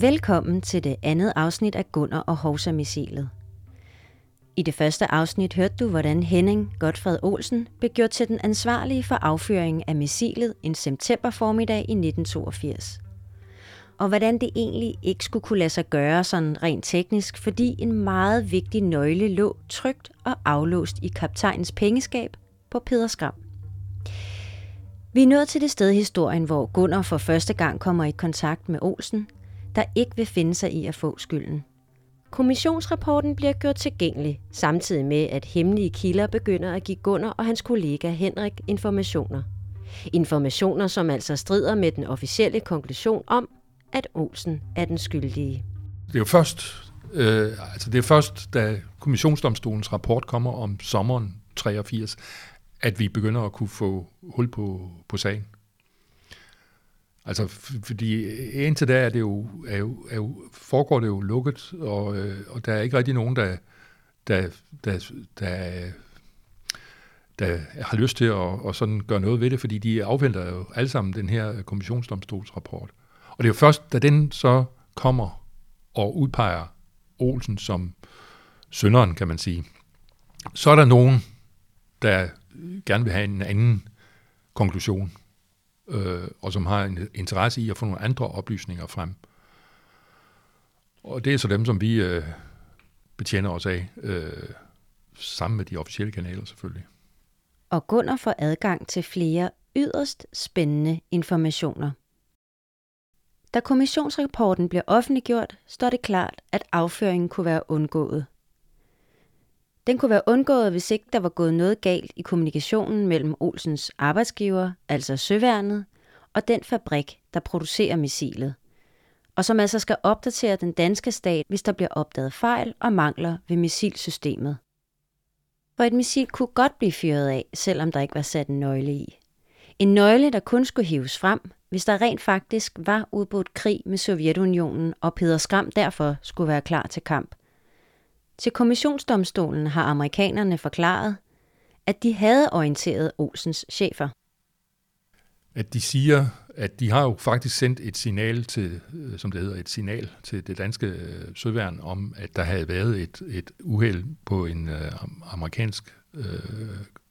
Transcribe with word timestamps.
Velkommen 0.00 0.60
til 0.60 0.84
det 0.84 0.96
andet 1.02 1.32
afsnit 1.36 1.74
af 1.74 1.92
Gunnar 1.92 2.20
og 2.20 2.36
Hovsa-missilet. 2.36 3.30
I 4.56 4.62
det 4.62 4.74
første 4.74 5.10
afsnit 5.10 5.54
hørte 5.54 5.74
du, 5.80 5.88
hvordan 5.88 6.22
Henning 6.22 6.76
Godfred 6.78 7.18
Olsen 7.22 7.68
blev 7.78 7.90
gjort 7.90 8.10
til 8.10 8.28
den 8.28 8.40
ansvarlige 8.44 9.02
for 9.02 9.14
affyringen 9.14 9.84
af 9.86 9.96
missilet 9.96 10.54
en 10.62 10.74
september 10.74 11.30
formiddag 11.30 11.78
i 11.78 11.80
1982. 11.80 13.03
Og 13.98 14.08
hvordan 14.08 14.38
det 14.38 14.50
egentlig 14.56 14.94
ikke 15.02 15.24
skulle 15.24 15.42
kunne 15.42 15.58
lade 15.58 15.70
sig 15.70 15.90
gøre 15.90 16.24
sådan 16.24 16.62
rent 16.62 16.84
teknisk, 16.84 17.38
fordi 17.38 17.76
en 17.78 17.92
meget 17.92 18.52
vigtig 18.52 18.80
nøgle 18.80 19.28
lå 19.28 19.56
trygt 19.68 20.10
og 20.24 20.34
aflåst 20.44 20.98
i 21.02 21.08
kaptajnens 21.08 21.72
pengeskab 21.72 22.36
på 22.70 22.78
Pederskram. 22.78 23.34
Vi 25.12 25.22
er 25.22 25.26
nået 25.26 25.48
til 25.48 25.60
det 25.60 25.70
sted 25.70 25.90
i 25.90 25.94
historien, 25.94 26.44
hvor 26.44 26.66
Gunnar 26.66 27.02
for 27.02 27.18
første 27.18 27.54
gang 27.54 27.80
kommer 27.80 28.04
i 28.04 28.10
kontakt 28.10 28.68
med 28.68 28.78
Olsen, 28.82 29.28
der 29.76 29.84
ikke 29.94 30.16
vil 30.16 30.26
finde 30.26 30.54
sig 30.54 30.72
i 30.72 30.86
at 30.86 30.94
få 30.94 31.18
skylden. 31.18 31.64
Kommissionsrapporten 32.30 33.36
bliver 33.36 33.52
gjort 33.52 33.76
tilgængelig, 33.76 34.40
samtidig 34.52 35.04
med 35.04 35.22
at 35.22 35.44
hemmelige 35.44 35.90
kilder 35.90 36.26
begynder 36.26 36.72
at 36.72 36.84
give 36.84 36.96
Gunnar 36.96 37.30
og 37.30 37.44
hans 37.44 37.62
kollega 37.62 38.10
Henrik 38.10 38.60
informationer. 38.66 39.42
Informationer, 40.12 40.86
som 40.86 41.10
altså 41.10 41.36
strider 41.36 41.74
med 41.74 41.92
den 41.92 42.04
officielle 42.04 42.60
konklusion 42.60 43.24
om, 43.26 43.48
at 43.94 44.08
Olsen 44.14 44.62
er 44.76 44.84
den 44.84 44.98
skyldige. 44.98 45.64
Det 46.06 46.14
er 46.14 46.18
jo 46.18 46.24
først, 46.24 46.92
øh, 47.12 47.52
altså 47.72 47.90
det 47.90 47.98
er 47.98 48.02
først, 48.02 48.54
da 48.54 48.80
kommissionsdomstolens 48.98 49.92
rapport 49.92 50.26
kommer 50.26 50.52
om 50.52 50.80
sommeren 50.80 51.34
83, 51.56 52.16
at 52.82 52.98
vi 52.98 53.08
begynder 53.08 53.40
at 53.40 53.52
kunne 53.52 53.68
få 53.68 54.06
hul 54.22 54.48
på, 54.48 54.90
på 55.08 55.16
sagen. 55.16 55.46
Altså, 57.26 57.48
fordi 57.84 58.24
indtil 58.52 58.88
da 58.88 59.04
er 59.04 59.08
det 59.08 59.20
jo, 59.20 59.46
er 59.68 59.76
jo, 59.76 60.06
er 60.10 60.16
jo, 60.16 60.42
foregår 60.52 61.00
det 61.00 61.06
jo 61.06 61.20
lukket, 61.20 61.72
og, 61.80 62.16
øh, 62.16 62.38
og 62.48 62.66
der 62.66 62.72
er 62.72 62.82
ikke 62.82 62.96
rigtig 62.98 63.14
nogen, 63.14 63.36
der, 63.36 63.56
der, 64.26 64.48
der, 64.84 65.10
der, 65.38 65.90
der 67.38 67.58
har 67.80 67.96
lyst 67.96 68.16
til 68.16 68.24
at, 68.24 68.32
og 68.34 68.74
sådan 68.74 69.00
gøre 69.00 69.20
noget 69.20 69.40
ved 69.40 69.50
det, 69.50 69.60
fordi 69.60 69.78
de 69.78 70.04
afventer 70.04 70.48
jo 70.48 70.66
alle 70.74 70.88
sammen 70.88 71.12
den 71.12 71.28
her 71.28 71.62
kommissionsdomstolsrapport. 71.62 72.90
Og 73.36 73.38
det 73.38 73.44
er 73.44 73.48
jo 73.48 73.54
først, 73.54 73.92
da 73.92 73.98
den 73.98 74.32
så 74.32 74.64
kommer 74.94 75.44
og 75.94 76.16
udpeger 76.16 76.66
Olsen 77.18 77.58
som 77.58 77.94
sønderen, 78.70 79.14
kan 79.14 79.28
man 79.28 79.38
sige, 79.38 79.64
så 80.54 80.70
er 80.70 80.76
der 80.76 80.84
nogen, 80.84 81.24
der 82.02 82.28
gerne 82.86 83.04
vil 83.04 83.12
have 83.12 83.24
en 83.24 83.42
anden 83.42 83.88
konklusion 84.54 85.12
øh, 85.88 86.28
og 86.42 86.52
som 86.52 86.66
har 86.66 86.84
en 86.84 87.08
interesse 87.14 87.60
i 87.60 87.70
at 87.70 87.76
få 87.76 87.84
nogle 87.84 88.00
andre 88.00 88.28
oplysninger 88.28 88.86
frem. 88.86 89.14
Og 91.02 91.24
det 91.24 91.34
er 91.34 91.38
så 91.38 91.48
dem, 91.48 91.64
som 91.64 91.80
vi 91.80 92.02
øh, 92.02 92.24
betjener 93.16 93.50
os 93.50 93.66
af, 93.66 93.90
øh, 93.96 94.48
sammen 95.14 95.56
med 95.56 95.64
de 95.64 95.76
officielle 95.76 96.12
kanaler 96.12 96.44
selvfølgelig. 96.44 96.86
Og 97.70 97.86
Gunnar 97.86 98.16
får 98.16 98.34
adgang 98.38 98.88
til 98.88 99.02
flere 99.02 99.50
yderst 99.76 100.26
spændende 100.32 101.00
informationer. 101.10 101.90
Da 103.54 103.60
kommissionsrapporten 103.60 104.68
bliver 104.68 104.82
offentliggjort, 104.86 105.58
står 105.66 105.90
det 105.90 106.02
klart, 106.02 106.42
at 106.52 106.64
afføringen 106.72 107.28
kunne 107.28 107.44
være 107.44 107.70
undgået. 107.70 108.26
Den 109.86 109.98
kunne 109.98 110.10
være 110.10 110.22
undgået, 110.26 110.70
hvis 110.70 110.90
ikke 110.90 111.04
der 111.12 111.20
var 111.20 111.28
gået 111.28 111.54
noget 111.54 111.80
galt 111.80 112.12
i 112.16 112.22
kommunikationen 112.22 113.06
mellem 113.06 113.34
Olsens 113.40 113.90
arbejdsgiver, 113.98 114.72
altså 114.88 115.16
Søværnet, 115.16 115.84
og 116.32 116.48
den 116.48 116.62
fabrik, 116.62 117.20
der 117.34 117.40
producerer 117.40 117.96
missilet, 117.96 118.54
og 119.36 119.44
som 119.44 119.60
altså 119.60 119.78
skal 119.78 119.96
opdatere 120.02 120.56
den 120.56 120.72
danske 120.72 121.12
stat, 121.12 121.46
hvis 121.48 121.62
der 121.62 121.72
bliver 121.72 121.88
opdaget 121.90 122.32
fejl 122.32 122.74
og 122.80 122.92
mangler 122.92 123.36
ved 123.48 123.56
missilsystemet. 123.56 124.56
For 125.76 125.84
et 125.84 125.92
missil 125.92 126.26
kunne 126.26 126.46
godt 126.54 126.78
blive 126.78 126.92
fyret 126.92 127.28
af, 127.28 127.44
selvom 127.54 127.92
der 127.92 128.00
ikke 128.00 128.14
var 128.14 128.22
sat 128.22 128.48
en 128.48 128.60
nøgle 128.60 128.92
i. 128.92 129.18
En 129.78 129.94
nøgle, 129.94 130.30
der 130.30 130.40
kun 130.40 130.64
skulle 130.64 130.86
hives 130.86 131.18
frem, 131.18 131.40
hvis 131.68 131.84
der 131.84 132.00
rent 132.00 132.20
faktisk 132.20 132.72
var 132.78 133.08
udbrudt 133.12 133.54
krig 133.54 133.80
med 133.86 133.98
Sovjetunionen, 133.98 134.94
og 135.00 135.14
Peder 135.14 135.38
Skram 135.38 135.70
derfor 135.70 136.16
skulle 136.22 136.48
være 136.48 136.60
klar 136.60 136.86
til 136.86 137.02
kamp– 137.02 137.34
til 138.38 138.52
kommissionsdomstolen 138.52 139.66
har 139.66 139.82
amerikanerne 139.82 140.58
forklaret, 140.58 141.16
at 141.86 142.02
de 142.02 142.14
havde 142.14 142.48
orienteret 142.52 143.12
Olsens 143.18 143.66
chefer. 143.70 144.08
At 145.54 145.72
de 145.72 145.80
siger, 145.80 146.26
at 146.54 146.80
de 146.80 146.90
har 146.90 147.02
jo 147.02 147.16
faktisk 147.18 147.56
sendt 147.56 147.80
et 147.80 147.96
signal 147.96 148.44
til, 148.44 148.80
øh, 148.94 149.18
som 149.18 149.32
det 149.32 149.40
hedder, 149.40 149.56
et 149.56 149.68
signal 149.68 150.10
til 150.22 150.46
det 150.46 150.58
danske 150.58 150.86
øh, 150.86 151.34
søværn 151.34 151.80
om, 151.82 152.14
at 152.16 152.36
der 152.36 152.42
havde 152.42 152.68
været 152.68 153.02
et, 153.02 153.22
et 153.28 153.50
uheld 153.64 154.04
på 154.24 154.46
en 154.46 154.68
øh, 154.68 154.92
amerikansk 155.32 155.94
øh, 156.14 156.24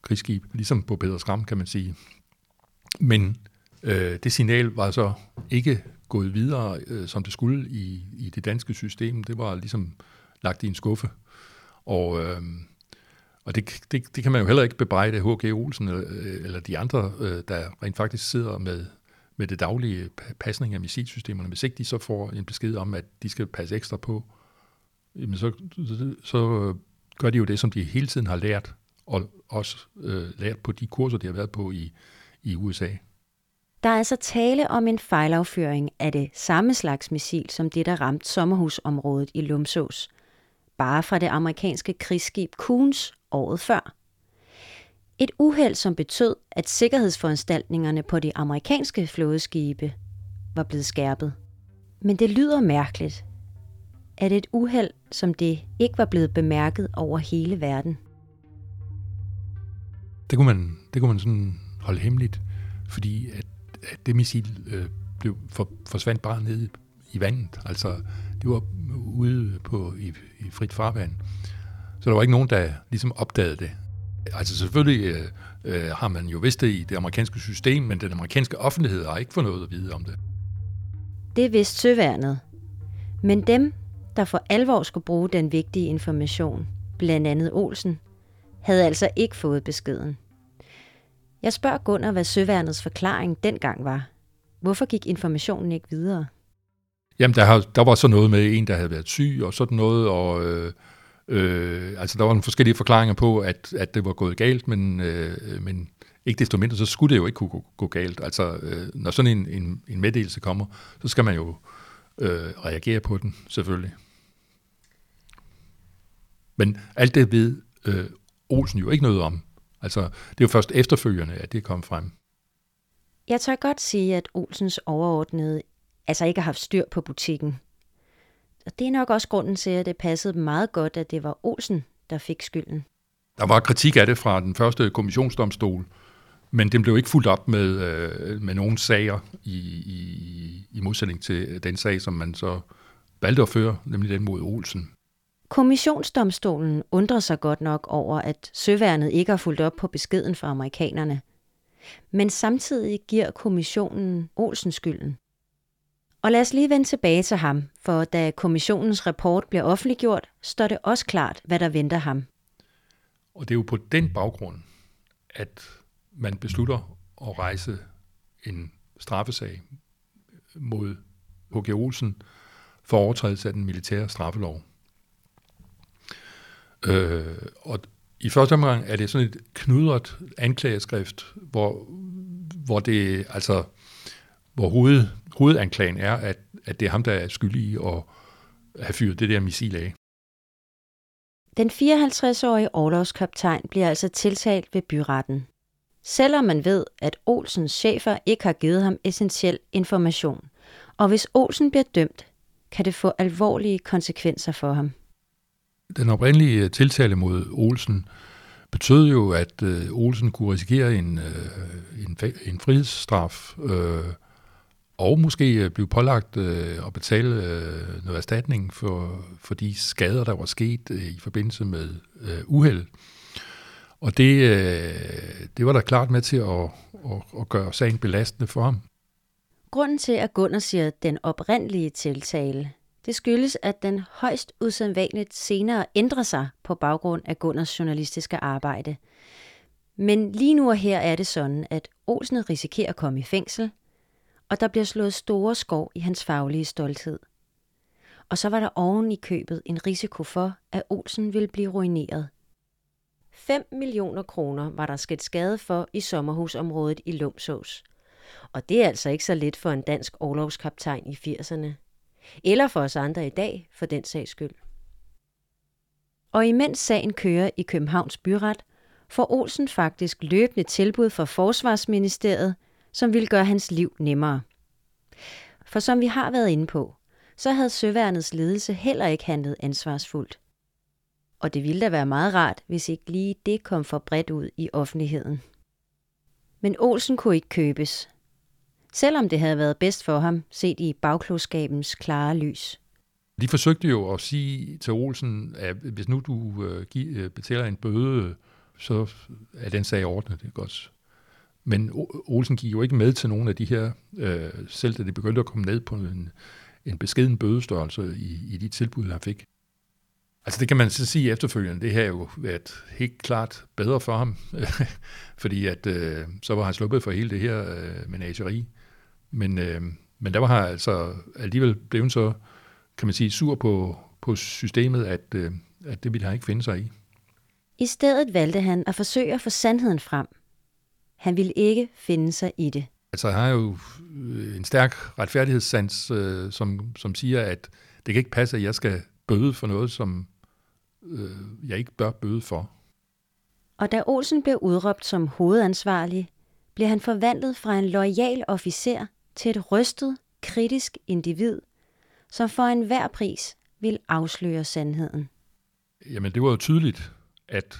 krigsskib, 0.01 0.43
ligesom 0.53 0.83
på 0.83 0.95
Peder 0.95 1.17
Skram, 1.17 1.45
kan 1.45 1.57
man 1.57 1.67
sige. 1.67 1.95
Men 2.99 3.37
øh, 3.83 4.19
det 4.23 4.31
signal 4.31 4.65
var 4.65 4.91
så 4.91 5.13
ikke 5.49 5.83
gået 6.09 6.33
videre, 6.33 6.79
øh, 6.87 7.07
som 7.07 7.23
det 7.23 7.33
skulle 7.33 7.69
i, 7.69 8.05
i 8.13 8.29
det 8.29 8.45
danske 8.45 8.73
system. 8.73 9.23
Det 9.23 9.37
var 9.37 9.55
ligesom 9.55 9.93
lagt 10.41 10.63
i 10.63 10.67
en 10.67 10.75
skuffe. 10.75 11.09
Og, 11.85 12.23
øh, 12.23 12.41
og 13.45 13.55
det, 13.55 13.81
det, 13.91 14.15
det 14.15 14.23
kan 14.23 14.31
man 14.31 14.41
jo 14.41 14.47
heller 14.47 14.63
ikke 14.63 14.77
bebrejde 14.77 15.19
H.G. 15.19 15.53
Olsen 15.53 15.87
eller, 15.87 16.03
eller 16.45 16.59
de 16.59 16.77
andre, 16.77 17.11
øh, 17.19 17.43
der 17.47 17.83
rent 17.83 17.97
faktisk 17.97 18.29
sidder 18.29 18.57
med, 18.57 18.85
med 19.37 19.47
det 19.47 19.59
daglige 19.59 20.09
pasning 20.39 20.73
af 20.73 20.79
missilsystemerne. 20.79 21.47
Hvis 21.47 21.63
ikke 21.63 21.77
de 21.77 21.85
så 21.85 21.97
får 21.97 22.29
en 22.29 22.45
besked 22.45 22.75
om, 22.75 22.93
at 22.93 23.05
de 23.23 23.29
skal 23.29 23.47
passe 23.47 23.75
ekstra 23.75 23.97
på, 23.97 24.23
jamen 25.15 25.37
så, 25.37 25.51
så 26.23 26.73
gør 27.17 27.29
de 27.29 27.37
jo 27.37 27.43
det, 27.43 27.59
som 27.59 27.71
de 27.71 27.83
hele 27.83 28.07
tiden 28.07 28.27
har 28.27 28.35
lært, 28.35 28.73
og 29.05 29.29
også 29.49 29.77
øh, 29.97 30.39
lært 30.39 30.57
på 30.57 30.71
de 30.71 30.87
kurser, 30.87 31.17
de 31.17 31.27
har 31.27 31.33
været 31.33 31.51
på 31.51 31.71
i, 31.71 31.93
i 32.43 32.55
USA. 32.55 32.89
Der 33.83 33.89
er 33.89 33.97
altså 33.97 34.15
tale 34.15 34.71
om 34.71 34.87
en 34.87 34.99
fejlaufføring 34.99 35.89
af 35.99 36.11
det 36.11 36.29
samme 36.33 36.73
slags 36.73 37.11
missil, 37.11 37.49
som 37.49 37.69
det, 37.69 37.85
der 37.85 38.01
ramte 38.01 38.29
sommerhusområdet 38.29 39.31
i 39.33 39.41
Lumsås– 39.41 40.09
bare 40.77 41.03
fra 41.03 41.19
det 41.19 41.27
amerikanske 41.27 41.93
krigsskib 41.93 42.55
Kuhns 42.57 43.13
året 43.31 43.59
før. 43.59 43.95
Et 45.17 45.31
uheld, 45.39 45.75
som 45.75 45.95
betød, 45.95 46.35
at 46.51 46.69
sikkerhedsforanstaltningerne 46.69 48.03
på 48.03 48.19
de 48.19 48.37
amerikanske 48.37 49.07
flådeskibe 49.07 49.93
var 50.55 50.63
blevet 50.63 50.85
skærpet. 50.85 51.33
Men 52.01 52.15
det 52.15 52.29
lyder 52.29 52.61
mærkeligt, 52.61 53.25
at 54.17 54.31
et 54.31 54.47
uheld 54.51 54.89
som 55.11 55.33
det 55.33 55.59
ikke 55.79 55.97
var 55.97 56.05
blevet 56.05 56.33
bemærket 56.33 56.87
over 56.93 57.17
hele 57.17 57.61
verden. 57.61 57.97
Det 60.29 60.37
kunne 60.37 60.45
man, 60.45 60.77
det 60.93 61.01
kunne 61.01 61.09
man 61.09 61.19
sådan 61.19 61.59
holde 61.83 61.99
hemmeligt, 61.99 62.41
fordi 62.89 63.29
at, 63.29 63.45
at 63.91 63.97
det 64.05 64.15
missil 64.15 64.47
øh, 64.67 64.85
blev 65.19 65.37
for, 65.49 65.69
forsvandt 65.87 66.21
bare 66.21 66.43
ned 66.43 66.69
i 67.13 67.19
vandet. 67.19 67.59
Altså, 67.65 67.95
det 68.41 68.49
var 68.49 68.61
ude 69.05 69.59
på, 69.63 69.93
i, 69.99 70.13
i 70.39 70.49
frit 70.51 70.73
farvand. 70.73 71.11
Så 71.99 72.09
der 72.09 72.15
var 72.15 72.21
ikke 72.21 72.31
nogen, 72.31 72.49
der 72.49 72.69
ligesom 72.91 73.11
opdagede 73.15 73.55
det. 73.55 73.71
Altså 74.33 74.57
selvfølgelig 74.57 75.05
øh, 75.05 75.25
øh, 75.63 75.91
har 75.91 76.07
man 76.07 76.25
jo 76.25 76.39
vidst 76.39 76.61
det 76.61 76.67
i 76.67 76.83
det 76.89 76.95
amerikanske 76.95 77.39
system, 77.39 77.83
men 77.83 77.99
den 77.99 78.11
amerikanske 78.11 78.59
offentlighed 78.59 79.05
har 79.05 79.17
ikke 79.17 79.33
fået 79.33 79.45
noget 79.45 79.63
at 79.63 79.71
vide 79.71 79.93
om 79.93 80.03
det. 80.03 80.15
Det 81.35 81.53
vidste 81.53 81.81
søværnet. 81.81 82.39
Men 83.21 83.41
dem, 83.41 83.73
der 84.15 84.25
for 84.25 84.43
alvor 84.49 84.83
skulle 84.83 85.03
bruge 85.03 85.29
den 85.29 85.51
vigtige 85.51 85.87
information, 85.87 86.67
blandt 86.97 87.27
andet 87.27 87.49
Olsen, 87.53 87.99
havde 88.61 88.85
altså 88.85 89.09
ikke 89.15 89.35
fået 89.35 89.63
beskeden. 89.63 90.17
Jeg 91.43 91.53
spørger 91.53 91.77
Gunnar, 91.77 92.11
hvad 92.11 92.23
søværnets 92.23 92.83
forklaring 92.83 93.43
dengang 93.43 93.83
var. 93.83 94.09
Hvorfor 94.59 94.85
gik 94.85 95.05
informationen 95.05 95.71
ikke 95.71 95.89
videre? 95.89 96.25
Jamen, 97.19 97.35
der, 97.35 97.45
har, 97.45 97.59
der 97.75 97.83
var 97.83 97.95
så 97.95 98.07
noget 98.07 98.31
med 98.31 98.57
en, 98.57 98.67
der 98.67 98.75
havde 98.75 98.91
været 98.91 99.07
syg 99.07 99.39
og 99.43 99.53
sådan 99.53 99.77
noget, 99.77 100.09
og 100.09 100.45
øh, 100.45 100.73
øh, 101.27 101.93
altså 101.97 102.17
der 102.17 102.23
var 102.23 102.31
nogle 102.33 102.43
forskellige 102.43 102.75
forklaringer 102.75 103.13
på, 103.13 103.39
at, 103.39 103.73
at 103.73 103.93
det 103.93 104.05
var 104.05 104.13
gået 104.13 104.37
galt, 104.37 104.67
men, 104.67 104.99
øh, 104.99 105.37
men 105.61 105.89
ikke 106.25 106.39
desto 106.39 106.57
mindre, 106.57 106.77
så 106.77 106.85
skulle 106.85 107.13
det 107.13 107.19
jo 107.19 107.25
ikke 107.25 107.35
kunne 107.35 107.49
gå, 107.49 107.65
gå 107.77 107.87
galt. 107.87 108.21
Altså, 108.23 108.55
øh, 108.61 108.87
når 108.93 109.11
sådan 109.11 109.37
en, 109.37 109.47
en, 109.49 109.81
en 109.87 110.01
meddelelse 110.01 110.39
kommer, 110.39 110.65
så 111.01 111.07
skal 111.07 111.23
man 111.23 111.35
jo 111.35 111.55
øh, 112.21 112.29
reagere 112.65 112.99
på 112.99 113.17
den, 113.17 113.35
selvfølgelig. 113.47 113.93
Men 116.55 116.77
alt 116.95 117.15
det 117.15 117.31
ved 117.31 117.61
øh, 117.85 118.05
Olsen 118.49 118.79
jo 118.79 118.89
ikke 118.89 119.03
noget 119.03 119.21
om. 119.21 119.41
Altså, 119.83 120.01
det 120.01 120.09
er 120.09 120.41
jo 120.41 120.47
først 120.47 120.71
efterfølgende, 120.71 121.33
at 121.33 121.51
det 121.51 121.63
kom 121.63 121.83
frem. 121.83 122.11
Jeg 123.27 123.41
tør 123.41 123.55
godt 123.55 123.81
sige, 123.81 124.15
at 124.15 124.27
Olsens 124.33 124.77
overordnede 124.85 125.61
altså 126.07 126.25
ikke 126.25 126.41
har 126.41 126.45
haft 126.45 126.59
styr 126.59 126.83
på 126.91 127.01
butikken. 127.01 127.59
Og 128.65 128.79
det 128.79 128.87
er 128.87 128.91
nok 128.91 129.09
også 129.09 129.27
grunden 129.27 129.55
til, 129.55 129.69
at 129.69 129.85
det 129.85 129.97
passede 129.97 130.39
meget 130.39 130.71
godt, 130.71 130.97
at 130.97 131.11
det 131.11 131.23
var 131.23 131.39
Olsen, 131.43 131.85
der 132.09 132.17
fik 132.17 132.41
skylden. 132.41 132.85
Der 133.37 133.45
var 133.45 133.59
kritik 133.59 133.95
af 133.95 134.05
det 134.05 134.17
fra 134.17 134.39
den 134.39 134.55
første 134.55 134.89
kommissionsdomstol, 134.89 135.85
men 136.51 136.69
den 136.69 136.81
blev 136.81 136.97
ikke 136.97 137.09
fuldt 137.09 137.27
op 137.27 137.47
med, 137.47 137.79
øh, 137.79 138.41
med 138.41 138.53
nogen 138.53 138.77
sager 138.77 139.19
i, 139.43 139.57
i, 139.85 140.67
i 140.71 140.79
modsætning 140.81 141.23
til 141.23 141.63
den 141.63 141.77
sag, 141.77 142.01
som 142.01 142.13
man 142.13 142.33
så 142.33 142.59
valgte 143.21 143.41
at 143.41 143.49
føre, 143.49 143.77
nemlig 143.85 144.09
den 144.09 144.23
mod 144.23 144.41
Olsen. 144.41 144.91
Kommissionsdomstolen 145.53 146.83
undrer 146.91 147.19
sig 147.19 147.39
godt 147.39 147.61
nok 147.61 147.87
over, 147.89 148.19
at 148.21 148.49
søværnet 148.53 149.11
ikke 149.11 149.31
har 149.31 149.37
fulgt 149.37 149.61
op 149.61 149.73
på 149.75 149.87
beskeden 149.87 150.35
fra 150.35 150.47
amerikanerne. 150.47 151.21
Men 152.11 152.29
samtidig 152.29 152.99
giver 153.07 153.31
kommissionen 153.31 154.29
Olsen 154.35 154.71
skylden. 154.71 155.17
Og 156.21 156.31
lad 156.31 156.41
os 156.41 156.53
lige 156.53 156.69
vende 156.69 156.85
tilbage 156.85 157.23
til 157.23 157.37
ham, 157.37 157.63
for 157.81 158.03
da 158.03 158.31
kommissionens 158.31 159.07
rapport 159.07 159.45
bliver 159.49 159.63
offentliggjort, 159.63 160.29
står 160.41 160.67
det 160.67 160.77
også 160.83 161.05
klart, 161.05 161.41
hvad 161.43 161.59
der 161.59 161.69
venter 161.69 161.97
ham. 161.97 162.23
Og 163.35 163.49
det 163.49 163.51
er 163.51 163.57
jo 163.57 163.65
på 163.67 163.77
den 163.77 164.13
baggrund, 164.13 164.57
at 165.29 165.69
man 166.11 166.37
beslutter 166.37 166.97
at 167.21 167.39
rejse 167.39 167.77
en 168.43 168.71
straffesag 168.99 169.61
mod 170.55 170.95
H.G. 171.55 171.69
Olsen 171.69 172.21
for 172.83 172.97
overtrædelse 172.97 173.47
af 173.47 173.53
den 173.53 173.65
militære 173.65 174.09
straffelov. 174.09 174.61
Øh, 176.87 177.37
og 177.61 177.79
i 178.19 178.29
første 178.29 178.53
omgang 178.53 178.83
er 178.87 178.95
det 178.95 179.09
sådan 179.09 179.27
et 179.27 179.37
knudret 179.53 180.17
anklageskrift, 180.37 181.25
hvor, 181.35 181.87
hvor 182.65 182.79
det 182.79 183.25
altså 183.29 183.63
hvor 184.53 184.69
hoved, 184.69 185.07
hovedanklagen 185.37 185.97
er, 185.97 186.13
at, 186.13 186.39
at 186.65 186.79
det 186.79 186.85
er 186.85 186.89
ham, 186.89 187.03
der 187.03 187.13
er 187.13 187.27
skyldig 187.27 187.61
i 187.61 187.75
at 187.75 188.03
have 188.79 188.93
fyret 188.93 189.19
det 189.19 189.29
der 189.29 189.39
missil 189.39 189.75
af. 189.75 189.93
Den 191.57 191.69
54-årige 191.69 192.75
overlovskaptajn 192.75 193.61
bliver 193.69 193.89
altså 193.89 194.07
tiltalt 194.07 194.67
ved 194.73 194.81
byretten. 194.81 195.47
Selvom 196.03 196.45
man 196.45 196.65
ved, 196.65 196.85
at 197.01 197.17
Olsens 197.25 197.71
chefer 197.71 198.17
ikke 198.25 198.43
har 198.43 198.53
givet 198.53 198.83
ham 198.83 198.97
essentiel 199.03 199.59
information. 199.71 200.49
Og 200.97 201.07
hvis 201.07 201.27
Olsen 201.33 201.71
bliver 201.71 201.83
dømt, 201.95 202.27
kan 202.71 202.85
det 202.85 202.95
få 202.95 203.11
alvorlige 203.17 203.79
konsekvenser 203.79 204.51
for 204.51 204.73
ham. 204.73 204.91
Den 205.97 206.09
oprindelige 206.09 206.63
øh, 206.63 206.71
tiltale 206.71 207.15
mod 207.15 207.45
Olsen 207.51 208.05
betød 208.71 209.07
jo, 209.07 209.31
at 209.31 209.63
øh, 209.63 209.91
Olsen 209.91 210.31
kunne 210.31 210.53
risikere 210.53 210.95
en, 210.95 211.17
øh, 211.17 212.05
en, 212.07 212.17
en 212.45 212.59
frihedsstraf, 212.59 213.57
øh, 213.63 214.13
og 214.97 215.19
måske 215.19 215.53
øh, 215.53 215.69
blive 215.69 215.87
pålagt 215.87 216.37
øh, 216.37 216.87
at 216.87 216.93
betale 216.93 217.45
øh, 217.45 218.05
noget 218.05 218.17
erstatning 218.17 218.73
for, 218.73 219.25
for 219.41 219.53
de 219.53 219.75
skader, 219.75 220.23
der 220.23 220.35
var 220.35 220.45
sket 220.45 220.91
øh, 220.91 221.03
i 221.03 221.19
forbindelse 221.19 221.65
med 221.65 221.89
øh, 222.21 222.39
uheld. 222.45 222.85
Og 224.01 224.17
det, 224.17 224.33
øh, 224.33 225.47
det 225.57 225.65
var 225.65 225.73
da 225.73 225.81
klart 225.81 226.11
med 226.11 226.21
til 226.21 226.37
at, 226.37 226.69
at, 227.05 227.39
at 227.39 227.49
gøre 227.49 227.73
sagen 227.73 227.97
belastende 227.97 228.47
for 228.47 228.63
ham. 228.63 228.81
Grunden 229.71 229.97
til, 229.97 230.11
at 230.11 230.33
Gunnar 230.33 230.59
siger 230.59 230.89
den 231.03 231.17
oprindelige 231.23 231.89
tiltale, 231.89 232.71
det 233.05 233.15
skyldes, 233.15 233.57
at 233.61 233.83
den 233.83 233.99
højst 234.11 234.53
usædvanligt 234.61 235.33
senere 235.33 235.85
ændrer 235.95 236.23
sig 236.23 236.49
på 236.63 236.75
baggrund 236.75 237.21
af 237.25 237.39
Gunners 237.39 237.79
journalistiske 237.79 238.37
arbejde. 238.37 238.95
Men 239.95 240.31
lige 240.31 240.53
nu 240.53 240.69
og 240.69 240.75
her 240.75 240.99
er 240.99 241.15
det 241.15 241.27
sådan, 241.27 241.67
at 241.69 241.89
Olsen 242.07 242.49
risikerer 242.49 242.89
at 242.89 242.95
komme 242.95 243.19
i 243.19 243.23
fængsel, 243.23 243.71
og 244.49 244.59
der 244.59 244.67
bliver 244.67 244.85
slået 244.85 245.13
store 245.13 245.55
skov 245.55 245.91
i 245.95 245.99
hans 245.99 246.23
faglige 246.23 246.65
stolthed. 246.65 247.19
Og 248.29 248.37
så 248.37 248.49
var 248.49 248.59
der 248.59 248.69
oven 248.75 249.11
i 249.11 249.15
købet 249.15 249.61
en 249.65 249.87
risiko 249.87 250.23
for, 250.23 250.53
at 250.71 250.83
Olsen 250.89 251.33
ville 251.33 251.47
blive 251.47 251.71
ruineret. 251.71 252.29
5 253.31 253.67
millioner 253.71 254.23
kroner 254.23 254.69
var 254.69 254.85
der 254.85 254.95
sket 254.95 255.23
skade 255.23 255.57
for 255.57 255.87
i 255.93 255.99
sommerhusområdet 255.99 257.01
i 257.05 257.11
Lumsås. 257.11 257.83
Og 258.53 258.69
det 258.69 258.83
er 258.83 258.87
altså 258.87 259.09
ikke 259.09 259.25
så 259.25 259.35
lidt 259.35 259.55
for 259.55 259.71
en 259.71 259.81
dansk 259.81 260.13
overlovskaptajn 260.19 261.07
i 261.07 261.37
80'erne. 261.37 261.82
Eller 262.43 262.67
for 262.67 262.81
os 262.81 262.95
andre 262.95 263.27
i 263.27 263.29
dag, 263.29 263.69
for 263.71 263.85
den 263.85 264.03
sags 264.03 264.31
skyld. 264.31 264.51
Og 266.31 266.47
imens 266.47 266.79
sagen 266.79 267.13
kører 267.13 267.49
i 267.57 267.61
Københavns 267.61 268.17
Byret, 268.17 268.63
får 269.09 269.31
Olsen 269.31 269.67
faktisk 269.67 270.17
løbende 270.21 270.63
tilbud 270.63 271.09
fra 271.09 271.25
Forsvarsministeriet, 271.25 272.55
som 272.91 273.13
ville 273.13 273.27
gøre 273.27 273.45
hans 273.45 273.71
liv 273.71 273.95
nemmere. 273.99 274.41
For 275.65 275.79
som 275.79 275.99
vi 275.99 276.05
har 276.05 276.31
været 276.31 276.49
inde 276.49 276.67
på, 276.67 276.95
så 277.37 277.51
havde 277.51 277.69
Søværnets 277.69 278.33
ledelse 278.33 278.73
heller 278.73 279.07
ikke 279.07 279.25
handlet 279.25 279.55
ansvarsfuldt. 279.59 280.39
Og 281.39 281.53
det 281.53 281.63
ville 281.63 281.81
da 281.81 281.89
være 281.89 282.05
meget 282.05 282.33
rart, 282.33 282.63
hvis 282.67 282.89
ikke 282.89 283.11
lige 283.11 283.35
det 283.45 283.63
kom 283.63 283.83
for 283.83 283.99
bredt 283.99 284.29
ud 284.29 284.49
i 284.57 284.69
offentligheden. 284.73 285.41
Men 286.61 286.75
Olsen 286.79 287.17
kunne 287.17 287.35
ikke 287.35 287.49
købes, 287.49 288.09
selvom 288.93 289.29
det 289.29 289.39
havde 289.39 289.57
været 289.57 289.77
bedst 289.77 290.03
for 290.03 290.19
ham, 290.19 290.43
set 290.51 290.79
i 290.79 290.93
bagklodskabens 291.01 291.95
klare 291.95 292.37
lys. 292.37 292.79
De 293.41 293.47
forsøgte 293.47 293.87
jo 293.87 294.13
at 294.13 294.21
sige 294.21 294.77
til 294.77 294.93
Olsen, 294.93 295.55
at 295.57 295.75
hvis 295.75 296.07
nu 296.07 296.19
du 296.19 296.63
øh, 296.65 296.85
øh, 296.95 297.29
betaler 297.29 297.65
en 297.65 297.75
bøde, 297.75 298.35
så 298.77 299.07
er 299.57 299.69
den 299.69 299.83
sag 299.83 300.05
ordnet, 300.05 300.41
det 300.41 300.47
er 300.47 300.51
godt. 300.51 300.91
Men 301.63 301.91
Olsen 302.25 302.55
gik 302.55 302.71
jo 302.71 302.81
ikke 302.81 302.95
med 302.95 303.13
til 303.13 303.29
nogen 303.29 303.47
af 303.47 303.55
de 303.55 303.65
her, 303.65 303.91
øh, 304.17 304.49
selv 304.67 304.93
da 304.93 305.03
det 305.03 305.13
begyndte 305.13 305.39
at 305.39 305.45
komme 305.45 305.65
ned 305.65 305.79
på 305.79 305.95
en, 305.95 306.29
en 306.85 306.97
beskeden 306.97 307.37
bødestørrelse 307.37 308.15
i, 308.17 308.53
i 308.53 308.57
de 308.57 308.69
tilbud, 308.69 309.11
han 309.11 309.19
fik. 309.19 309.45
Altså 310.45 310.59
det 310.59 310.67
kan 310.67 310.77
man 310.77 310.89
så 310.89 311.05
sige 311.05 311.31
efterfølgende, 311.31 311.81
det 311.81 311.91
her 311.91 312.01
er 312.01 312.07
jo 312.07 312.29
været 312.37 312.83
helt 312.91 313.21
klart 313.21 313.65
bedre 313.75 313.99
for 313.99 314.17
ham, 314.17 314.37
fordi 315.43 315.65
at 315.65 315.87
øh, 315.87 316.25
så 316.43 316.55
var 316.55 316.63
han 316.63 316.73
sluppet 316.73 317.03
for 317.03 317.11
hele 317.11 317.29
det 317.29 317.39
her 317.39 317.75
øh, 317.75 318.09
menageri. 318.09 318.65
Men, 319.33 319.57
øh, 319.57 319.81
men 320.19 320.33
der 320.33 320.39
var 320.39 320.47
han 320.47 320.71
altså 320.71 321.13
alligevel 321.35 321.75
blevet 321.75 322.11
så, 322.11 322.33
kan 322.97 323.07
man 323.07 323.13
sige, 323.13 323.31
sur 323.31 323.55
på, 323.55 323.97
på 324.21 324.35
systemet, 324.35 325.05
at, 325.05 325.21
øh, 325.35 325.51
at 325.85 326.03
det 326.03 326.13
ville 326.13 326.25
han 326.25 326.33
ikke 326.33 326.45
finde 326.45 326.63
sig 326.63 326.79
i. 326.79 326.91
I 327.77 327.85
stedet 327.85 328.33
valgte 328.33 328.61
han 328.61 328.83
at 328.87 328.95
forsøge 328.95 329.33
at 329.33 329.41
få 329.41 329.49
sandheden 329.49 329.99
frem. 329.99 330.27
Han 331.15 331.37
ville 331.37 331.51
ikke 331.51 331.89
finde 331.95 332.31
sig 332.31 332.53
i 332.57 332.69
det. 332.69 332.85
Altså 333.13 333.31
han 333.31 333.39
har 333.39 333.47
jo 333.47 333.77
øh, 334.15 334.57
en 334.57 334.63
stærk 334.63 335.19
retfærdighedssans, 335.19 336.11
øh, 336.11 336.51
som, 336.51 336.95
som 336.95 337.15
siger, 337.15 337.41
at 337.41 337.69
det 338.05 338.13
kan 338.13 338.19
ikke 338.19 338.29
passe, 338.29 338.57
at 338.57 338.63
jeg 338.63 338.75
skal 338.75 339.01
bøde 339.27 339.53
for 339.53 339.67
noget, 339.67 339.91
som 339.91 340.27
øh, 341.03 341.69
jeg 341.69 341.77
ikke 341.77 341.91
bør 341.91 342.11
bøde 342.11 342.41
for. 342.41 342.69
Og 343.77 343.91
da 343.91 344.03
Olsen 344.05 344.43
blev 344.43 344.59
udråbt 344.61 345.05
som 345.05 345.27
hovedansvarlig, 345.27 346.29
blev 346.75 346.87
han 346.87 346.99
forvandlet 346.99 347.57
fra 347.57 347.77
en 347.77 347.89
lojal 347.89 348.43
officer 348.47 349.05
til 349.35 349.49
et 349.49 349.71
rystet, 349.71 350.17
kritisk 350.41 350.97
individ, 351.07 351.61
som 352.31 352.49
for 352.49 352.63
enhver 352.63 353.07
pris 353.07 353.57
vil 353.79 353.99
afsløre 354.07 354.63
sandheden. 354.63 355.29
Jamen, 356.09 356.31
det 356.31 356.41
var 356.41 356.49
jo 356.49 356.57
tydeligt, 356.57 357.11
at, 357.49 357.79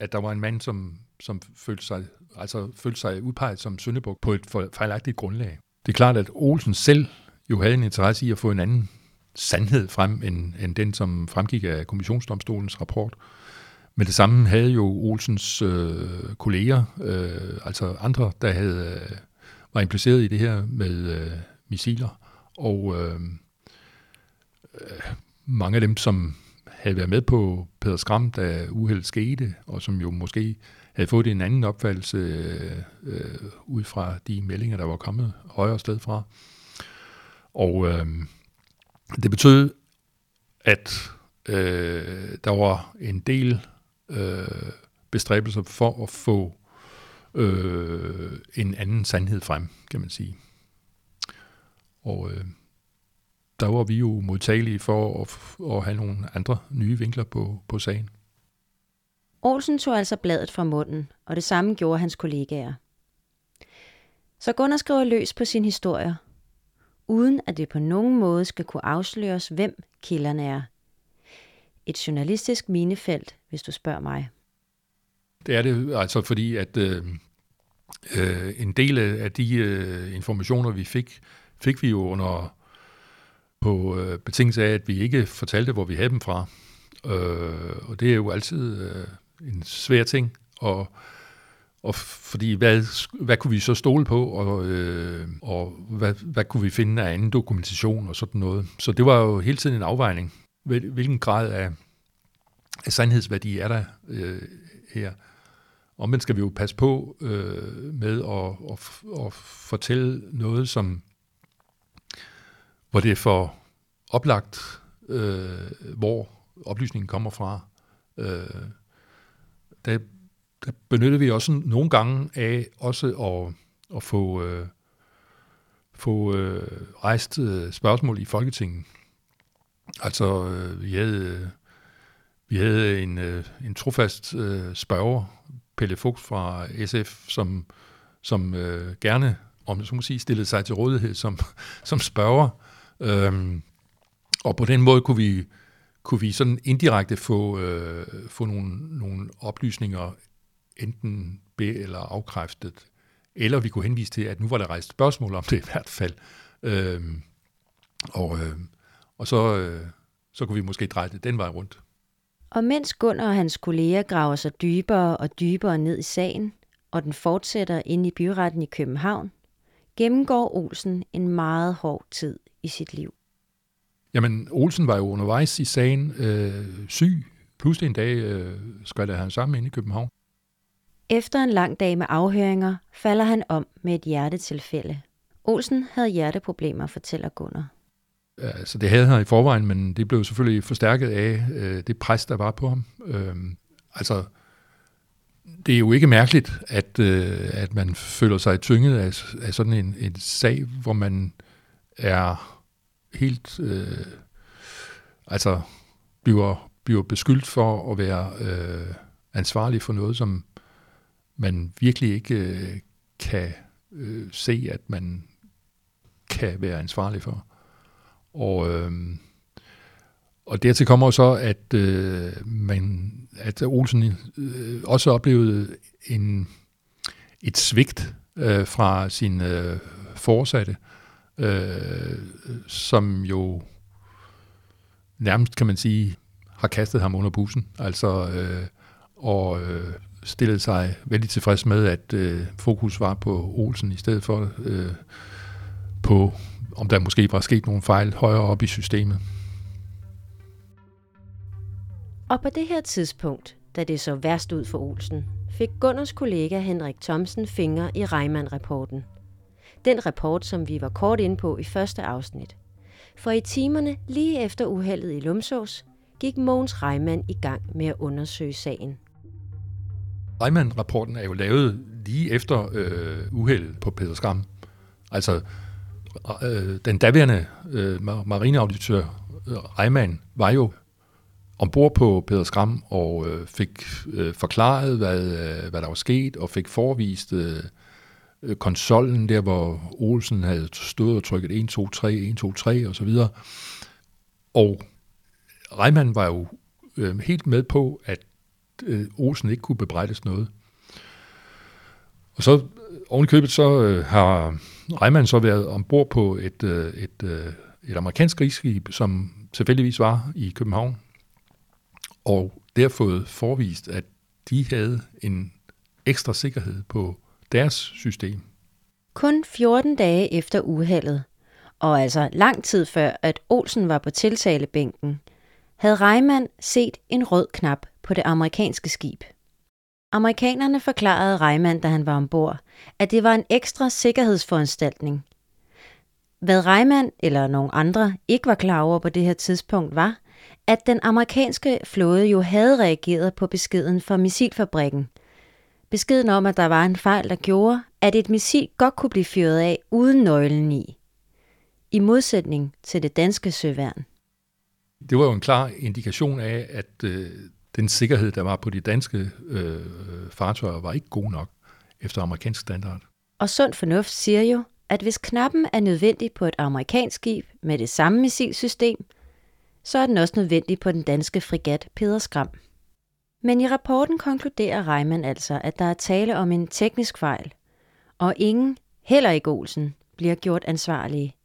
at 0.00 0.12
der 0.12 0.18
var 0.18 0.32
en 0.32 0.40
mand, 0.40 0.60
som, 0.60 0.98
som 1.20 1.40
følte, 1.56 1.86
sig, 1.86 2.04
altså 2.36 2.70
følte 2.76 3.00
sig 3.00 3.22
udpeget 3.22 3.60
som 3.60 3.78
Søndebog 3.78 4.18
på 4.22 4.32
et 4.32 4.46
fejlagtigt 4.72 5.16
grundlag. 5.16 5.58
Det 5.86 5.92
er 5.92 5.96
klart, 5.96 6.16
at 6.16 6.30
Olsen 6.34 6.74
selv 6.74 7.06
jo 7.50 7.62
havde 7.62 7.74
en 7.74 7.82
interesse 7.82 8.26
i 8.26 8.30
at 8.30 8.38
få 8.38 8.50
en 8.50 8.60
anden 8.60 8.88
sandhed 9.34 9.88
frem, 9.88 10.22
end, 10.24 10.54
end 10.60 10.74
den, 10.74 10.94
som 10.94 11.28
fremgik 11.28 11.64
af 11.64 11.86
kommissionsdomstolens 11.86 12.80
rapport. 12.80 13.14
Men 13.96 14.06
det 14.06 14.14
samme 14.14 14.48
havde 14.48 14.70
jo 14.70 14.86
Olsens 14.86 15.62
øh, 15.62 16.34
kolleger, 16.38 16.84
øh, 17.02 17.58
altså 17.64 17.96
andre, 18.00 18.32
der 18.42 18.52
havde, 18.52 19.00
øh, 19.10 19.16
var 19.74 19.80
impliceret 19.80 20.22
i 20.22 20.28
det 20.28 20.38
her 20.38 20.66
med 20.66 21.20
øh, 21.20 21.32
missiler. 21.68 22.20
Og 22.58 22.94
øh, 22.96 23.20
øh, 24.80 25.14
mange 25.46 25.76
af 25.76 25.80
dem, 25.80 25.96
som 25.96 26.34
havde 26.66 26.96
været 26.96 27.08
med 27.08 27.20
på 27.20 27.68
Peder 27.80 27.96
Skram, 27.96 28.30
da 28.30 28.66
uheldet 28.70 29.06
skete, 29.06 29.54
og 29.66 29.82
som 29.82 30.00
jo 30.00 30.10
måske 30.10 30.56
havde 30.92 31.08
fået 31.08 31.26
en 31.26 31.40
anden 31.40 31.64
opfattelse 31.64 32.16
øh, 32.16 32.82
øh, 33.02 33.50
ud 33.66 33.84
fra 33.84 34.18
de 34.26 34.40
meldinger, 34.40 34.76
der 34.76 34.84
var 34.84 34.96
kommet 34.96 35.32
højere 35.44 35.78
sted 35.78 35.98
fra. 35.98 36.22
Og 37.54 37.86
øh, 37.88 38.06
det 39.22 39.30
betød, 39.30 39.74
at 40.60 41.10
øh, 41.48 42.38
der 42.44 42.50
var 42.50 42.96
en 43.00 43.20
del 43.20 43.60
øh, 44.08 44.72
bestræbelser 45.10 45.62
for 45.62 46.02
at 46.02 46.10
få 46.10 46.59
øh, 47.34 48.32
en 48.54 48.74
anden 48.74 49.04
sandhed 49.04 49.40
frem, 49.40 49.68
kan 49.90 50.00
man 50.00 50.10
sige. 50.10 50.36
Og 52.02 52.30
øh, 52.30 52.44
der 53.60 53.66
var 53.66 53.84
vi 53.84 53.94
jo 53.94 54.20
modtagelige 54.20 54.78
for 54.78 55.22
at, 55.22 55.56
at 55.76 55.84
have 55.84 55.96
nogle 55.96 56.36
andre 56.36 56.58
nye 56.70 56.98
vinkler 56.98 57.24
på, 57.24 57.58
på 57.68 57.78
sagen. 57.78 58.08
Olsen 59.42 59.78
tog 59.78 59.98
altså 59.98 60.16
bladet 60.16 60.50
fra 60.50 60.64
munden, 60.64 61.12
og 61.26 61.36
det 61.36 61.44
samme 61.44 61.74
gjorde 61.74 61.98
hans 61.98 62.16
kollegaer. 62.16 62.72
Så 64.38 64.52
Gunnar 64.52 64.76
skriver 64.76 65.04
løs 65.04 65.34
på 65.34 65.44
sin 65.44 65.64
historie, 65.64 66.16
uden 67.08 67.40
at 67.46 67.56
det 67.56 67.68
på 67.68 67.78
nogen 67.78 68.18
måde 68.18 68.44
skal 68.44 68.64
kunne 68.64 68.84
afsløres, 68.84 69.48
hvem 69.48 69.82
kilderne 70.02 70.44
er. 70.44 70.62
Et 71.86 72.08
journalistisk 72.08 72.68
minefelt, 72.68 73.36
hvis 73.48 73.62
du 73.62 73.72
spørger 73.72 74.00
mig. 74.00 74.28
Det 75.46 75.56
er 75.56 75.62
det, 75.62 75.94
altså 75.96 76.22
fordi 76.22 76.56
at 76.56 76.76
øh, 76.76 77.04
øh, 78.16 78.54
en 78.56 78.72
del 78.72 78.98
af 78.98 79.32
de 79.32 79.54
øh, 79.54 80.14
informationer, 80.14 80.70
vi 80.70 80.84
fik, 80.84 81.20
fik 81.60 81.82
vi 81.82 81.88
jo 81.90 82.08
under 82.08 82.54
på 83.60 83.98
øh, 83.98 84.18
betingelse 84.18 84.64
af, 84.64 84.74
at 84.74 84.88
vi 84.88 85.00
ikke 85.00 85.26
fortalte, 85.26 85.72
hvor 85.72 85.84
vi 85.84 85.94
havde 85.94 86.08
dem 86.08 86.20
fra. 86.20 86.46
Øh, 87.06 87.88
og 87.88 88.00
det 88.00 88.10
er 88.10 88.14
jo 88.14 88.30
altid 88.30 88.90
øh, 88.90 89.06
en 89.40 89.62
svær 89.62 90.04
ting, 90.04 90.32
og, 90.60 90.92
og 91.82 91.94
fordi 91.94 92.52
hvad, 92.52 92.82
hvad 93.20 93.36
kunne 93.36 93.50
vi 93.50 93.60
så 93.60 93.74
stole 93.74 94.04
på, 94.04 94.26
og, 94.26 94.66
øh, 94.66 95.28
og 95.42 95.70
hvad, 95.88 96.14
hvad 96.14 96.44
kunne 96.44 96.62
vi 96.62 96.70
finde 96.70 97.02
af 97.02 97.12
anden 97.12 97.30
dokumentation 97.30 98.08
og 98.08 98.16
sådan 98.16 98.38
noget. 98.38 98.66
Så 98.78 98.92
det 98.92 99.04
var 99.04 99.20
jo 99.20 99.40
hele 99.40 99.56
tiden 99.56 99.76
en 99.76 99.82
afvejning. 99.82 100.32
Hvilken 100.64 101.18
grad 101.18 101.52
af, 101.52 101.70
af 102.86 102.92
sandhedsværdi 102.92 103.58
er 103.58 103.68
der 103.68 103.84
øh, 104.08 104.42
her? 104.94 105.12
Og 106.00 106.10
men 106.10 106.20
skal 106.20 106.36
vi 106.36 106.40
jo 106.40 106.52
passe 106.56 106.76
på 106.76 107.16
øh, 107.20 107.94
med 107.94 108.24
at, 108.24 108.72
at, 108.72 109.02
at 109.26 109.32
fortælle 109.32 110.22
noget, 110.32 110.68
som 110.68 111.02
hvor 112.90 113.00
det 113.00 113.10
er 113.10 113.16
for 113.16 113.54
oplagt, 114.10 114.80
øh, 115.08 115.70
hvor 115.96 116.28
oplysningen 116.66 117.06
kommer 117.06 117.30
fra. 117.30 117.60
Øh, 118.16 118.70
der, 119.84 119.98
der 120.64 120.72
benytter 120.88 121.18
vi 121.18 121.30
også 121.30 121.52
nogle 121.52 121.90
gange 121.90 122.30
af 122.34 122.66
også 122.78 123.06
at, 123.06 123.54
at 123.96 124.02
få, 124.02 124.42
øh, 124.42 124.66
få 125.92 126.36
øh, 126.36 126.86
rejst 127.04 127.38
øh, 127.38 127.72
spørgsmål 127.72 128.18
i 128.18 128.24
Folketinget. 128.24 128.84
Altså, 130.02 130.44
øh, 130.48 130.82
vi 130.82 130.94
havde, 130.94 131.24
øh, 131.24 131.48
vi 132.48 132.56
havde 132.56 133.02
en, 133.02 133.18
øh, 133.18 133.44
en 133.64 133.74
trofast 133.74 134.34
øh, 134.34 134.74
spørger, 134.74 135.40
Pelle 135.80 135.96
Fuchs 135.96 136.22
fra 136.22 136.66
SF, 136.86 137.28
som, 137.28 137.66
som 138.22 138.54
øh, 138.54 138.96
gerne, 139.00 139.36
om 139.66 139.84
så 139.84 139.94
må 139.94 140.02
sige, 140.02 140.18
stillede 140.18 140.46
sig 140.46 140.64
til 140.64 140.74
rådighed 140.74 141.14
som, 141.14 141.38
som 141.90 141.98
spørger. 141.98 142.48
Øhm, 143.00 143.62
og 144.44 144.56
på 144.56 144.64
den 144.64 144.82
måde 144.82 145.00
kunne 145.00 145.16
vi, 145.16 145.44
kunne 146.02 146.20
vi 146.20 146.32
sådan 146.32 146.58
indirekte 146.64 147.16
få, 147.16 147.58
øh, 147.58 148.06
få 148.28 148.44
nogle, 148.44 148.98
nogle 148.98 149.30
oplysninger, 149.40 150.16
enten 150.76 151.40
be- 151.56 151.74
eller 151.74 151.98
afkræftet, 151.98 152.86
eller 153.34 153.60
vi 153.60 153.68
kunne 153.68 153.84
henvise 153.84 154.10
til, 154.10 154.22
at 154.22 154.40
nu 154.40 154.48
var 154.48 154.58
der 154.58 154.70
rejst 154.70 154.88
spørgsmål 154.88 155.34
om 155.34 155.44
det 155.44 155.56
i 155.56 155.64
hvert 155.72 155.88
fald. 155.88 156.12
Øhm, 156.62 157.22
og, 158.12 158.38
øh, 158.38 158.56
og 159.18 159.26
så, 159.26 159.56
øh, 159.56 159.86
så 160.32 160.46
kunne 160.46 160.54
vi 160.54 160.66
måske 160.66 160.86
dreje 160.86 161.08
det 161.08 161.24
den 161.24 161.38
vej 161.38 161.48
rundt. 161.48 161.80
Og 162.50 162.64
mens 162.64 162.94
Gunnar 162.94 163.28
og 163.28 163.34
hans 163.34 163.56
kolleger 163.56 164.02
graver 164.02 164.36
sig 164.36 164.62
dybere 164.62 165.16
og 165.16 165.40
dybere 165.40 165.78
ned 165.78 165.98
i 165.98 166.02
sagen, 166.02 166.52
og 166.90 167.02
den 167.02 167.12
fortsætter 167.12 167.82
ind 167.86 168.06
i 168.06 168.10
byretten 168.10 168.62
i 168.62 168.66
København, 168.66 169.32
gennemgår 169.96 170.56
Olsen 170.56 171.04
en 171.12 171.28
meget 171.28 171.74
hård 171.74 172.06
tid 172.10 172.38
i 172.62 172.68
sit 172.68 172.94
liv. 172.94 173.14
Jamen, 174.14 174.48
Olsen 174.50 174.86
var 174.86 174.96
jo 174.96 175.08
undervejs 175.08 175.58
i 175.58 175.64
sagen 175.64 176.10
øh, 176.18 176.88
syg. 176.88 177.26
Pludselig 177.58 177.86
en 177.86 177.92
dag 177.92 178.16
øh, 178.16 178.60
skrev 178.84 179.14
han 179.16 179.30
sammen 179.30 179.58
ind 179.58 179.66
i 179.66 179.70
København. 179.70 180.08
Efter 181.08 181.44
en 181.44 181.50
lang 181.50 181.80
dag 181.80 181.98
med 181.98 182.06
afhøringer 182.08 182.76
falder 182.92 183.24
han 183.24 183.42
om 183.48 183.66
med 183.82 183.94
et 183.94 184.02
hjertetilfælde. 184.02 185.00
Olsen 185.44 185.86
havde 185.92 186.08
hjerteproblemer, 186.08 186.86
fortæller 186.86 187.28
Gunnar. 187.28 187.68
Altså, 188.40 188.78
det 188.78 188.90
havde 188.90 189.06
han 189.06 189.20
i 189.20 189.24
forvejen, 189.24 189.66
men 189.66 189.92
det 189.92 190.08
blev 190.08 190.24
selvfølgelig 190.24 190.64
forstærket 190.64 191.08
af 191.08 191.46
øh, 191.54 191.82
det 191.86 191.98
pres, 191.98 192.26
der 192.26 192.36
var 192.36 192.50
på 192.50 192.68
ham. 192.68 192.84
Øh, 193.06 193.36
altså, 193.94 194.24
det 195.66 195.74
er 195.74 195.78
jo 195.78 195.92
ikke 195.92 196.06
mærkeligt, 196.06 196.52
at, 196.68 196.98
øh, 196.98 197.50
at 197.52 197.74
man 197.74 197.94
føler 197.94 198.38
sig 198.38 198.60
tynget 198.60 198.98
af, 198.98 199.24
af 199.42 199.54
sådan 199.54 199.72
en, 199.72 199.94
en 199.98 200.20
sag, 200.20 200.64
hvor 200.64 200.92
man 200.92 201.32
er 201.96 202.60
helt, 203.14 203.60
øh, 203.60 204.06
altså 205.26 205.60
bliver, 206.24 206.70
bliver 206.84 207.02
beskyldt 207.02 207.46
for 207.46 207.92
at 207.92 207.98
være 207.98 208.32
øh, 208.40 208.94
ansvarlig 209.34 209.82
for 209.82 209.92
noget, 209.92 210.16
som 210.16 210.44
man 211.36 211.72
virkelig 211.80 212.14
ikke 212.14 212.34
øh, 212.34 212.78
kan 213.18 213.52
øh, 213.92 214.28
se, 214.32 214.68
at 214.72 214.80
man 214.86 215.24
kan 216.30 216.60
være 216.60 216.78
ansvarlig 216.78 217.22
for. 217.22 217.46
Og, 218.34 218.70
øh, 218.70 218.92
og 220.46 220.62
dertil 220.62 220.86
kommer 220.86 221.10
så, 221.10 221.32
at, 221.32 221.74
øh, 221.74 222.32
man, 222.46 223.12
at 223.38 223.62
Olsen 223.62 224.16
øh, 224.38 224.82
også 224.84 225.10
oplevede 225.10 225.76
en, 226.06 226.48
et 227.42 227.58
svigt 227.58 228.14
øh, 228.36 228.66
fra 228.66 229.08
sin 229.08 229.40
øh, 229.40 229.78
forsatte, 230.14 230.76
øh, 231.38 232.18
som 232.66 233.22
jo 233.22 233.62
nærmest, 235.18 235.56
kan 235.56 235.66
man 235.66 235.76
sige, 235.76 236.16
har 236.48 236.68
kastet 236.68 237.00
ham 237.00 237.14
under 237.14 237.30
bussen. 237.30 237.66
Altså, 237.78 238.30
øh, 238.30 238.66
og 239.16 239.62
øh, 239.62 239.92
stillet 240.22 240.62
sig 240.62 240.96
vældig 241.04 241.30
tilfreds 241.30 241.66
med, 241.66 241.86
at 241.86 242.12
øh, 242.12 242.46
fokus 242.58 243.00
var 243.00 243.14
på 243.14 243.52
Olsen 243.56 243.92
i 243.92 243.96
stedet 243.96 244.24
for 244.24 244.52
øh, 244.58 244.92
på, 246.02 246.32
om 246.76 246.88
der 246.88 246.98
måske 246.98 247.32
var 247.32 247.40
sket 247.40 247.66
nogle 247.66 247.82
fejl 247.82 248.14
højere 248.14 248.40
op 248.40 248.62
i 248.62 248.66
systemet. 248.66 249.18
Og 252.28 252.40
på 252.42 252.48
det 252.54 252.66
her 252.68 252.80
tidspunkt, 252.80 253.56
da 253.76 253.84
det 253.84 254.00
så 254.00 254.14
værst 254.14 254.52
ud 254.52 254.64
for 254.64 254.78
Olsen, 254.78 255.24
fik 255.50 255.70
Gunners 255.80 256.12
kollega 256.12 256.60
Henrik 256.60 257.00
Thomsen 257.00 257.46
fingre 257.46 257.90
i 257.94 258.04
Reimann-rapporten. 258.04 259.04
Den 259.84 260.06
rapport, 260.06 260.46
som 260.46 260.68
vi 260.68 260.80
var 260.80 260.88
kort 260.88 261.20
inde 261.20 261.36
på 261.36 261.58
i 261.58 261.64
første 261.64 262.02
afsnit. 262.02 262.56
For 263.16 263.30
i 263.30 263.40
timerne 263.40 263.96
lige 264.08 264.44
efter 264.44 264.66
uheldet 264.66 265.12
i 265.12 265.20
Lumsås, 265.20 265.84
gik 266.20 266.36
Mogens 266.36 266.82
Reimann 266.82 267.24
i 267.28 267.34
gang 267.42 267.62
med 267.74 267.86
at 267.86 267.94
undersøge 267.98 268.52
sagen. 268.52 268.98
Reimann-rapporten 270.42 271.16
er 271.16 271.24
jo 271.24 271.32
lavet 271.32 271.84
lige 272.06 272.30
efter 272.30 272.68
øh, 272.72 273.32
uheldet 273.32 273.80
på 273.80 273.90
Peter 273.90 274.14
Skram. 274.14 274.44
Altså, 275.12 275.40
øh, 276.42 276.78
den 276.84 276.98
daværende 276.98 277.46
øh, 277.70 278.02
marineauditør 278.02 279.02
øh, 279.48 279.56
Reimann 279.56 280.20
var 280.34 280.50
jo 280.50 280.72
ombord 281.58 281.94
på 281.94 282.24
Peter 282.26 282.44
Skram 282.44 282.84
og 282.88 283.28
øh, 283.28 283.46
fik 283.46 283.84
øh, 284.12 284.34
forklaret, 284.34 284.98
hvad, 284.98 285.22
øh, 285.22 285.70
hvad 285.70 285.80
der 285.82 285.86
var 285.88 285.94
sket, 285.94 286.36
og 286.36 286.50
fik 286.50 286.68
forvist 286.68 287.32
øh, 287.32 287.62
konsollen 288.58 289.28
der, 289.28 289.40
hvor 289.40 289.80
Olsen 289.92 290.42
havde 290.42 290.68
stået 290.72 291.16
og 291.16 291.24
trykket 291.24 291.50
1, 291.50 291.68
2, 291.68 291.88
3, 291.88 292.12
1, 292.12 292.36
2, 292.36 292.52
3 292.52 292.88
og 292.88 292.94
så 292.94 293.04
videre. 293.04 293.28
Og 294.54 294.82
Reimann 295.72 296.14
var 296.14 296.26
jo 296.26 296.46
øh, 296.96 297.18
helt 297.18 297.46
med 297.46 297.62
på, 297.62 298.00
at 298.04 298.18
øh, 298.82 299.06
Olsen 299.18 299.50
ikke 299.50 299.60
kunne 299.60 299.76
bebrejdes 299.76 300.24
noget. 300.24 300.48
Og 302.34 302.42
så 302.42 302.60
oven 303.08 303.26
købet, 303.26 303.50
så 303.50 303.82
øh, 303.82 304.04
har 304.04 304.58
Reimann 304.92 305.26
så 305.26 305.38
været 305.38 305.66
ombord 305.66 306.10
på 306.10 306.36
et, 306.36 306.62
øh, 306.62 306.94
et, 306.94 307.22
øh, 307.22 307.52
et 307.88 307.96
amerikansk 307.96 308.36
krigsskib, 308.36 308.88
som 308.90 309.32
tilfældigvis 309.52 309.98
var 309.98 310.32
i 310.34 310.50
København, 310.50 310.96
og 312.24 312.52
der 312.76 312.88
fået 312.88 313.28
forvist, 313.28 313.88
at 313.88 314.04
de 314.50 314.66
havde 314.70 315.00
en 315.22 315.52
ekstra 316.06 316.34
sikkerhed 316.34 316.82
på 316.88 317.16
deres 317.52 317.74
system. 317.74 318.40
Kun 319.14 319.44
14 319.44 319.96
dage 319.96 320.34
efter 320.34 320.60
uheldet, 320.60 321.22
og 321.78 322.02
altså 322.02 322.28
lang 322.32 322.64
tid 322.64 322.86
før, 322.86 323.16
at 323.22 323.40
Olsen 323.48 323.88
var 323.88 323.98
på 323.98 324.10
tiltalebænken, 324.10 325.20
havde 325.76 325.94
Reimann 325.94 326.46
set 326.60 326.96
en 327.08 327.24
rød 327.24 327.46
knap 327.52 327.86
på 328.02 328.14
det 328.14 328.22
amerikanske 328.26 328.88
skib. 328.88 329.24
Amerikanerne 330.12 330.80
forklarede 330.80 331.36
Reimann, 331.36 331.80
da 331.80 331.88
han 331.88 332.06
var 332.06 332.16
ombord, 332.16 332.56
at 332.98 333.10
det 333.10 333.22
var 333.22 333.34
en 333.34 333.44
ekstra 333.50 333.88
sikkerhedsforanstaltning. 333.88 335.24
Hvad 336.40 336.66
Reimann 336.66 337.10
eller 337.18 337.46
nogen 337.46 337.70
andre 337.72 338.14
ikke 338.28 338.46
var 338.46 338.54
klar 338.54 338.80
over 338.80 338.98
på 338.98 339.08
det 339.08 339.22
her 339.22 339.32
tidspunkt 339.32 339.94
var, 339.94 340.20
at 340.66 340.86
den 340.86 341.00
amerikanske 341.02 341.78
flåde 341.84 342.26
jo 342.26 342.40
havde 342.40 342.78
reageret 342.78 343.34
på 343.34 343.46
beskeden 343.46 344.00
fra 344.00 344.16
missilfabrikken. 344.16 345.08
Beskeden 345.90 346.28
om, 346.28 346.46
at 346.46 346.56
der 346.56 346.66
var 346.66 346.84
en 346.84 346.96
fejl, 346.96 347.28
der 347.28 347.36
gjorde, 347.36 347.82
at 348.00 348.14
et 348.14 348.28
missil 348.28 348.68
godt 348.76 348.96
kunne 348.96 349.10
blive 349.10 349.24
fyret 349.24 349.58
af 349.58 349.78
uden 349.90 350.24
nøglen 350.24 350.72
i. 350.72 350.98
I 351.90 351.98
modsætning 351.98 352.74
til 352.82 353.02
det 353.02 353.16
danske 353.16 353.52
søværn. 353.52 354.04
Det 355.10 355.18
var 355.18 355.24
jo 355.24 355.32
en 355.32 355.40
klar 355.40 355.70
indikation 355.78 356.40
af, 356.40 356.66
at 356.70 357.04
øh, 357.04 357.30
den 357.76 357.88
sikkerhed, 357.88 358.32
der 358.32 358.42
var 358.42 358.56
på 358.56 358.70
de 358.70 358.80
danske 358.80 359.30
øh, 359.46 359.86
fartøjer, 360.30 360.80
var 360.80 360.92
ikke 360.92 361.08
god 361.08 361.30
nok 361.30 361.48
efter 362.00 362.22
amerikansk 362.22 362.60
standard. 362.60 363.00
Og 363.38 363.50
sund 363.50 363.74
fornuft 363.74 364.10
siger 364.10 364.42
jo, 364.42 364.62
at 364.88 365.02
hvis 365.02 365.18
knappen 365.18 365.66
er 365.72 365.80
nødvendig 365.80 366.32
på 366.32 366.44
et 366.44 366.54
amerikansk 366.58 367.14
skib 367.14 367.44
med 367.62 367.78
det 367.78 367.88
samme 367.88 368.20
missilsystem, 368.20 369.04
så 369.84 369.98
er 369.98 370.06
den 370.06 370.18
også 370.18 370.34
nødvendig 370.36 370.80
på 370.80 370.92
den 370.92 371.02
danske 371.02 371.40
frigat 371.40 371.88
Peder 371.94 372.18
Skram. 372.18 372.48
Men 373.42 373.60
i 373.60 373.68
rapporten 373.68 374.18
konkluderer 374.18 374.88
Reimann 374.88 375.24
altså, 375.24 375.60
at 375.64 375.78
der 375.78 375.84
er 375.84 375.94
tale 375.94 376.36
om 376.36 376.52
en 376.52 376.66
teknisk 376.66 377.18
fejl, 377.18 377.52
og 378.18 378.34
ingen, 378.36 378.78
heller 379.02 379.30
ikke 379.30 379.50
Olsen, 379.50 379.94
bliver 380.16 380.34
gjort 380.34 380.64
ansvarlige. 380.64 381.36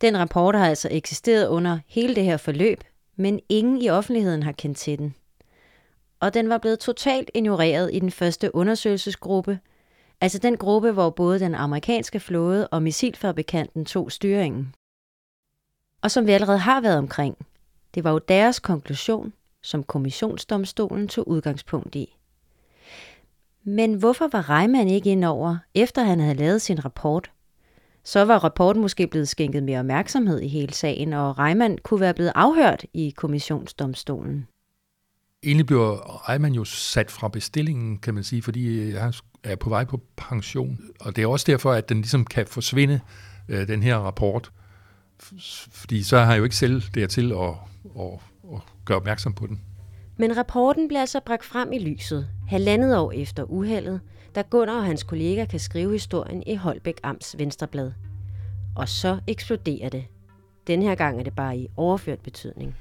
Den 0.00 0.18
rapport 0.18 0.54
har 0.54 0.68
altså 0.68 0.88
eksisteret 0.90 1.48
under 1.48 1.78
hele 1.86 2.14
det 2.14 2.24
her 2.24 2.36
forløb, 2.36 2.84
men 3.16 3.40
ingen 3.48 3.82
i 3.82 3.88
offentligheden 3.88 4.42
har 4.42 4.52
kendt 4.52 4.78
til 4.78 4.98
den. 4.98 5.14
Og 6.24 6.34
den 6.34 6.48
var 6.48 6.58
blevet 6.58 6.78
totalt 6.78 7.30
ignoreret 7.34 7.90
i 7.92 7.98
den 7.98 8.10
første 8.10 8.54
undersøgelsesgruppe, 8.54 9.58
altså 10.20 10.38
den 10.38 10.56
gruppe, 10.56 10.90
hvor 10.90 11.10
både 11.10 11.40
den 11.40 11.54
amerikanske 11.54 12.20
flåde 12.20 12.68
og 12.68 12.82
missilfabrikanten 12.82 13.84
tog 13.84 14.12
styringen. 14.12 14.74
Og 16.02 16.10
som 16.10 16.26
vi 16.26 16.32
allerede 16.32 16.58
har 16.58 16.80
været 16.80 16.98
omkring, 16.98 17.46
det 17.94 18.04
var 18.04 18.10
jo 18.10 18.18
deres 18.18 18.60
konklusion, 18.60 19.32
som 19.62 19.82
kommissionsdomstolen 19.82 21.08
tog 21.08 21.28
udgangspunkt 21.28 21.94
i. 21.94 22.16
Men 23.64 23.94
hvorfor 23.94 24.28
var 24.32 24.50
Reimann 24.50 24.88
ikke 24.88 25.10
ind 25.10 25.24
over, 25.24 25.56
efter 25.74 26.02
han 26.02 26.20
havde 26.20 26.34
lavet 26.34 26.62
sin 26.62 26.84
rapport? 26.84 27.30
Så 28.04 28.24
var 28.24 28.44
rapporten 28.44 28.82
måske 28.82 29.06
blevet 29.06 29.28
skænket 29.28 29.62
mere 29.62 29.78
opmærksomhed 29.78 30.40
i 30.40 30.48
hele 30.48 30.74
sagen, 30.74 31.12
og 31.12 31.38
Reimann 31.38 31.78
kunne 31.78 32.00
være 32.00 32.14
blevet 32.14 32.32
afhørt 32.34 32.84
i 32.92 33.14
kommissionsdomstolen. 33.16 34.46
Egentlig 35.44 35.66
blev 35.66 35.80
Reimann 35.80 36.54
jo 36.54 36.64
sat 36.64 37.10
fra 37.10 37.28
bestillingen, 37.28 37.98
kan 37.98 38.14
man 38.14 38.24
sige, 38.24 38.42
fordi 38.42 38.90
han 38.90 39.12
er 39.42 39.56
på 39.56 39.68
vej 39.68 39.84
på 39.84 40.00
pension. 40.16 40.78
Og 41.00 41.16
det 41.16 41.24
er 41.24 41.26
også 41.26 41.44
derfor, 41.48 41.72
at 41.72 41.88
den 41.88 41.96
ligesom 41.96 42.24
kan 42.24 42.46
forsvinde, 42.46 43.00
øh, 43.48 43.68
den 43.68 43.82
her 43.82 43.96
rapport. 43.96 44.50
Fordi 45.70 46.02
så 46.02 46.18
har 46.18 46.32
jeg 46.32 46.38
jo 46.38 46.44
ikke 46.44 46.56
selv 46.56 46.82
dertil 46.94 47.32
at, 47.32 47.54
at, 48.00 48.12
at 48.54 48.60
gøre 48.84 48.96
opmærksom 48.96 49.32
på 49.32 49.46
den. 49.46 49.60
Men 50.16 50.36
rapporten 50.36 50.88
bliver 50.88 51.00
altså 51.00 51.20
bragt 51.26 51.44
frem 51.44 51.72
i 51.72 51.78
lyset, 51.78 52.28
halvandet 52.48 52.98
år 52.98 53.12
efter 53.12 53.42
uheldet, 53.42 54.00
da 54.34 54.42
Gunnar 54.42 54.76
og 54.76 54.84
hans 54.84 55.02
kollega 55.02 55.44
kan 55.44 55.60
skrive 55.60 55.92
historien 55.92 56.42
i 56.46 56.54
Holbæk 56.54 57.00
Amts 57.02 57.38
Venstreblad. 57.38 57.92
Og 58.76 58.88
så 58.88 59.20
eksploderer 59.26 59.88
det. 59.88 60.04
Den 60.66 60.82
her 60.82 60.94
gang 60.94 61.18
er 61.18 61.24
det 61.24 61.34
bare 61.36 61.58
i 61.58 61.68
overført 61.76 62.20
betydning. 62.20 62.76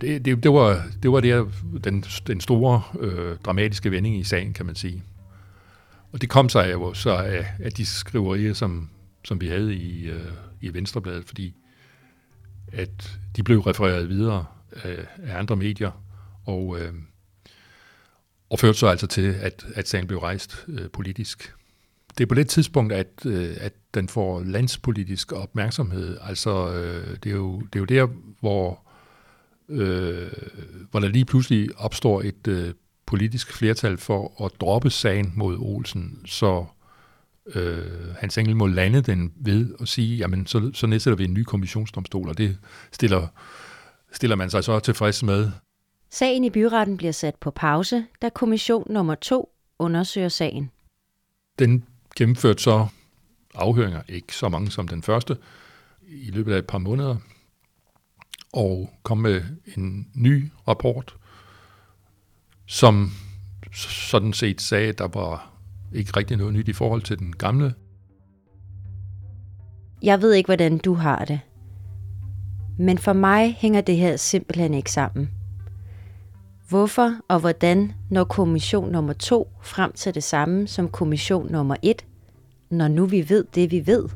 Det, 0.00 0.24
det, 0.24 0.42
det 0.42 0.52
var, 0.52 0.82
det 1.02 1.12
var 1.12 1.20
der, 1.20 1.46
den, 1.84 2.04
den 2.26 2.40
store 2.40 2.82
øh, 3.00 3.36
dramatiske 3.44 3.90
vending 3.90 4.18
i 4.18 4.24
sagen, 4.24 4.52
kan 4.52 4.66
man 4.66 4.74
sige. 4.74 5.02
Og 6.12 6.20
det 6.20 6.28
kom 6.28 6.48
sig 6.48 6.72
jo 6.72 6.94
så 6.94 7.10
af, 7.10 7.46
af 7.58 7.72
de 7.72 7.86
skriverier, 7.86 8.54
som, 8.54 8.90
som 9.24 9.40
vi 9.40 9.48
havde 9.48 9.74
i, 9.74 10.06
øh, 10.06 10.32
i 10.60 10.74
Venstrebladet, 10.74 11.24
fordi 11.24 11.54
at 12.72 13.18
de 13.36 13.42
blev 13.42 13.60
refereret 13.60 14.08
videre 14.08 14.44
af, 14.72 15.06
af 15.22 15.38
andre 15.38 15.56
medier, 15.56 16.04
og, 16.44 16.80
øh, 16.80 16.92
og 18.50 18.58
førte 18.58 18.78
så 18.78 18.86
altså 18.86 19.06
til, 19.06 19.34
at, 19.40 19.66
at 19.74 19.88
sagen 19.88 20.06
blev 20.06 20.18
rejst 20.18 20.64
øh, 20.68 20.90
politisk. 20.90 21.54
Det 22.18 22.24
er 22.24 22.28
på 22.28 22.34
det 22.34 22.48
tidspunkt, 22.48 22.92
at, 22.92 23.26
øh, 23.26 23.56
at 23.60 23.72
den 23.94 24.08
får 24.08 24.42
landspolitisk 24.42 25.32
opmærksomhed. 25.32 26.18
Altså, 26.22 26.72
øh, 26.72 27.16
det, 27.22 27.32
er 27.32 27.36
jo, 27.36 27.60
det 27.60 27.74
er 27.74 27.80
jo 27.80 27.84
der, 27.84 28.06
hvor, 28.40 28.87
øh, 29.68 30.32
hvor 30.90 31.00
der 31.00 31.08
lige 31.08 31.24
pludselig 31.24 31.68
opstår 31.76 32.22
et 32.22 32.48
øh, 32.48 32.74
politisk 33.06 33.52
flertal 33.52 33.96
for 33.96 34.44
at 34.44 34.52
droppe 34.60 34.90
sagen 34.90 35.32
mod 35.36 35.56
Olsen, 35.58 36.18
så 36.26 36.64
øh, 37.54 38.14
Hans 38.18 38.38
Engel 38.38 38.56
må 38.56 38.66
lande 38.66 39.02
den 39.02 39.32
ved 39.36 39.74
at 39.80 39.88
sige, 39.88 40.16
jamen 40.16 40.46
så, 40.46 40.70
så 40.74 40.86
nedsætter 40.86 41.16
vi 41.16 41.24
en 41.24 41.34
ny 41.34 41.42
kommissionsdomstol, 41.42 42.28
og 42.28 42.38
det 42.38 42.58
stiller, 42.92 43.26
stiller 44.12 44.36
man 44.36 44.50
sig 44.50 44.64
så 44.64 44.80
tilfreds 44.80 45.22
med. 45.22 45.50
Sagen 46.10 46.44
i 46.44 46.50
byretten 46.50 46.96
bliver 46.96 47.12
sat 47.12 47.34
på 47.34 47.50
pause, 47.50 48.04
da 48.22 48.28
kommission 48.28 48.86
nummer 48.92 49.14
to 49.14 49.52
undersøger 49.78 50.28
sagen. 50.28 50.70
Den 51.58 51.84
gennemførte 52.16 52.62
så 52.62 52.86
afhøringer, 53.54 54.02
ikke 54.08 54.34
så 54.34 54.48
mange 54.48 54.70
som 54.70 54.88
den 54.88 55.02
første, 55.02 55.36
i 56.08 56.30
løbet 56.30 56.52
af 56.52 56.58
et 56.58 56.66
par 56.66 56.78
måneder, 56.78 57.16
og 58.58 58.90
kom 59.02 59.18
med 59.18 59.42
en 59.76 60.06
ny 60.14 60.52
rapport, 60.68 61.16
som 62.66 63.10
sådan 63.72 64.32
set 64.32 64.60
sagde, 64.60 64.88
at 64.88 64.98
der 64.98 65.08
var 65.08 65.52
ikke 65.94 66.12
rigtig 66.16 66.36
noget 66.36 66.54
nyt 66.54 66.68
i 66.68 66.72
forhold 66.72 67.02
til 67.02 67.18
den 67.18 67.36
gamle. 67.36 67.74
Jeg 70.02 70.22
ved 70.22 70.32
ikke, 70.32 70.46
hvordan 70.46 70.78
du 70.78 70.94
har 70.94 71.24
det. 71.24 71.40
Men 72.78 72.98
for 72.98 73.12
mig 73.12 73.54
hænger 73.58 73.80
det 73.80 73.96
her 73.96 74.16
simpelthen 74.16 74.74
ikke 74.74 74.92
sammen. 74.92 75.30
Hvorfor 76.68 77.14
og 77.28 77.40
hvordan 77.40 77.92
når 78.10 78.24
kommission 78.24 78.92
nummer 78.92 79.12
2 79.12 79.48
frem 79.62 79.92
til 79.92 80.14
det 80.14 80.22
samme 80.22 80.66
som 80.66 80.88
kommission 80.88 81.52
nummer 81.52 81.76
1, 81.82 82.06
når 82.70 82.88
nu 82.88 83.06
vi 83.06 83.28
ved 83.28 83.44
det, 83.54 83.70
vi 83.70 83.86
ved? 83.86 84.08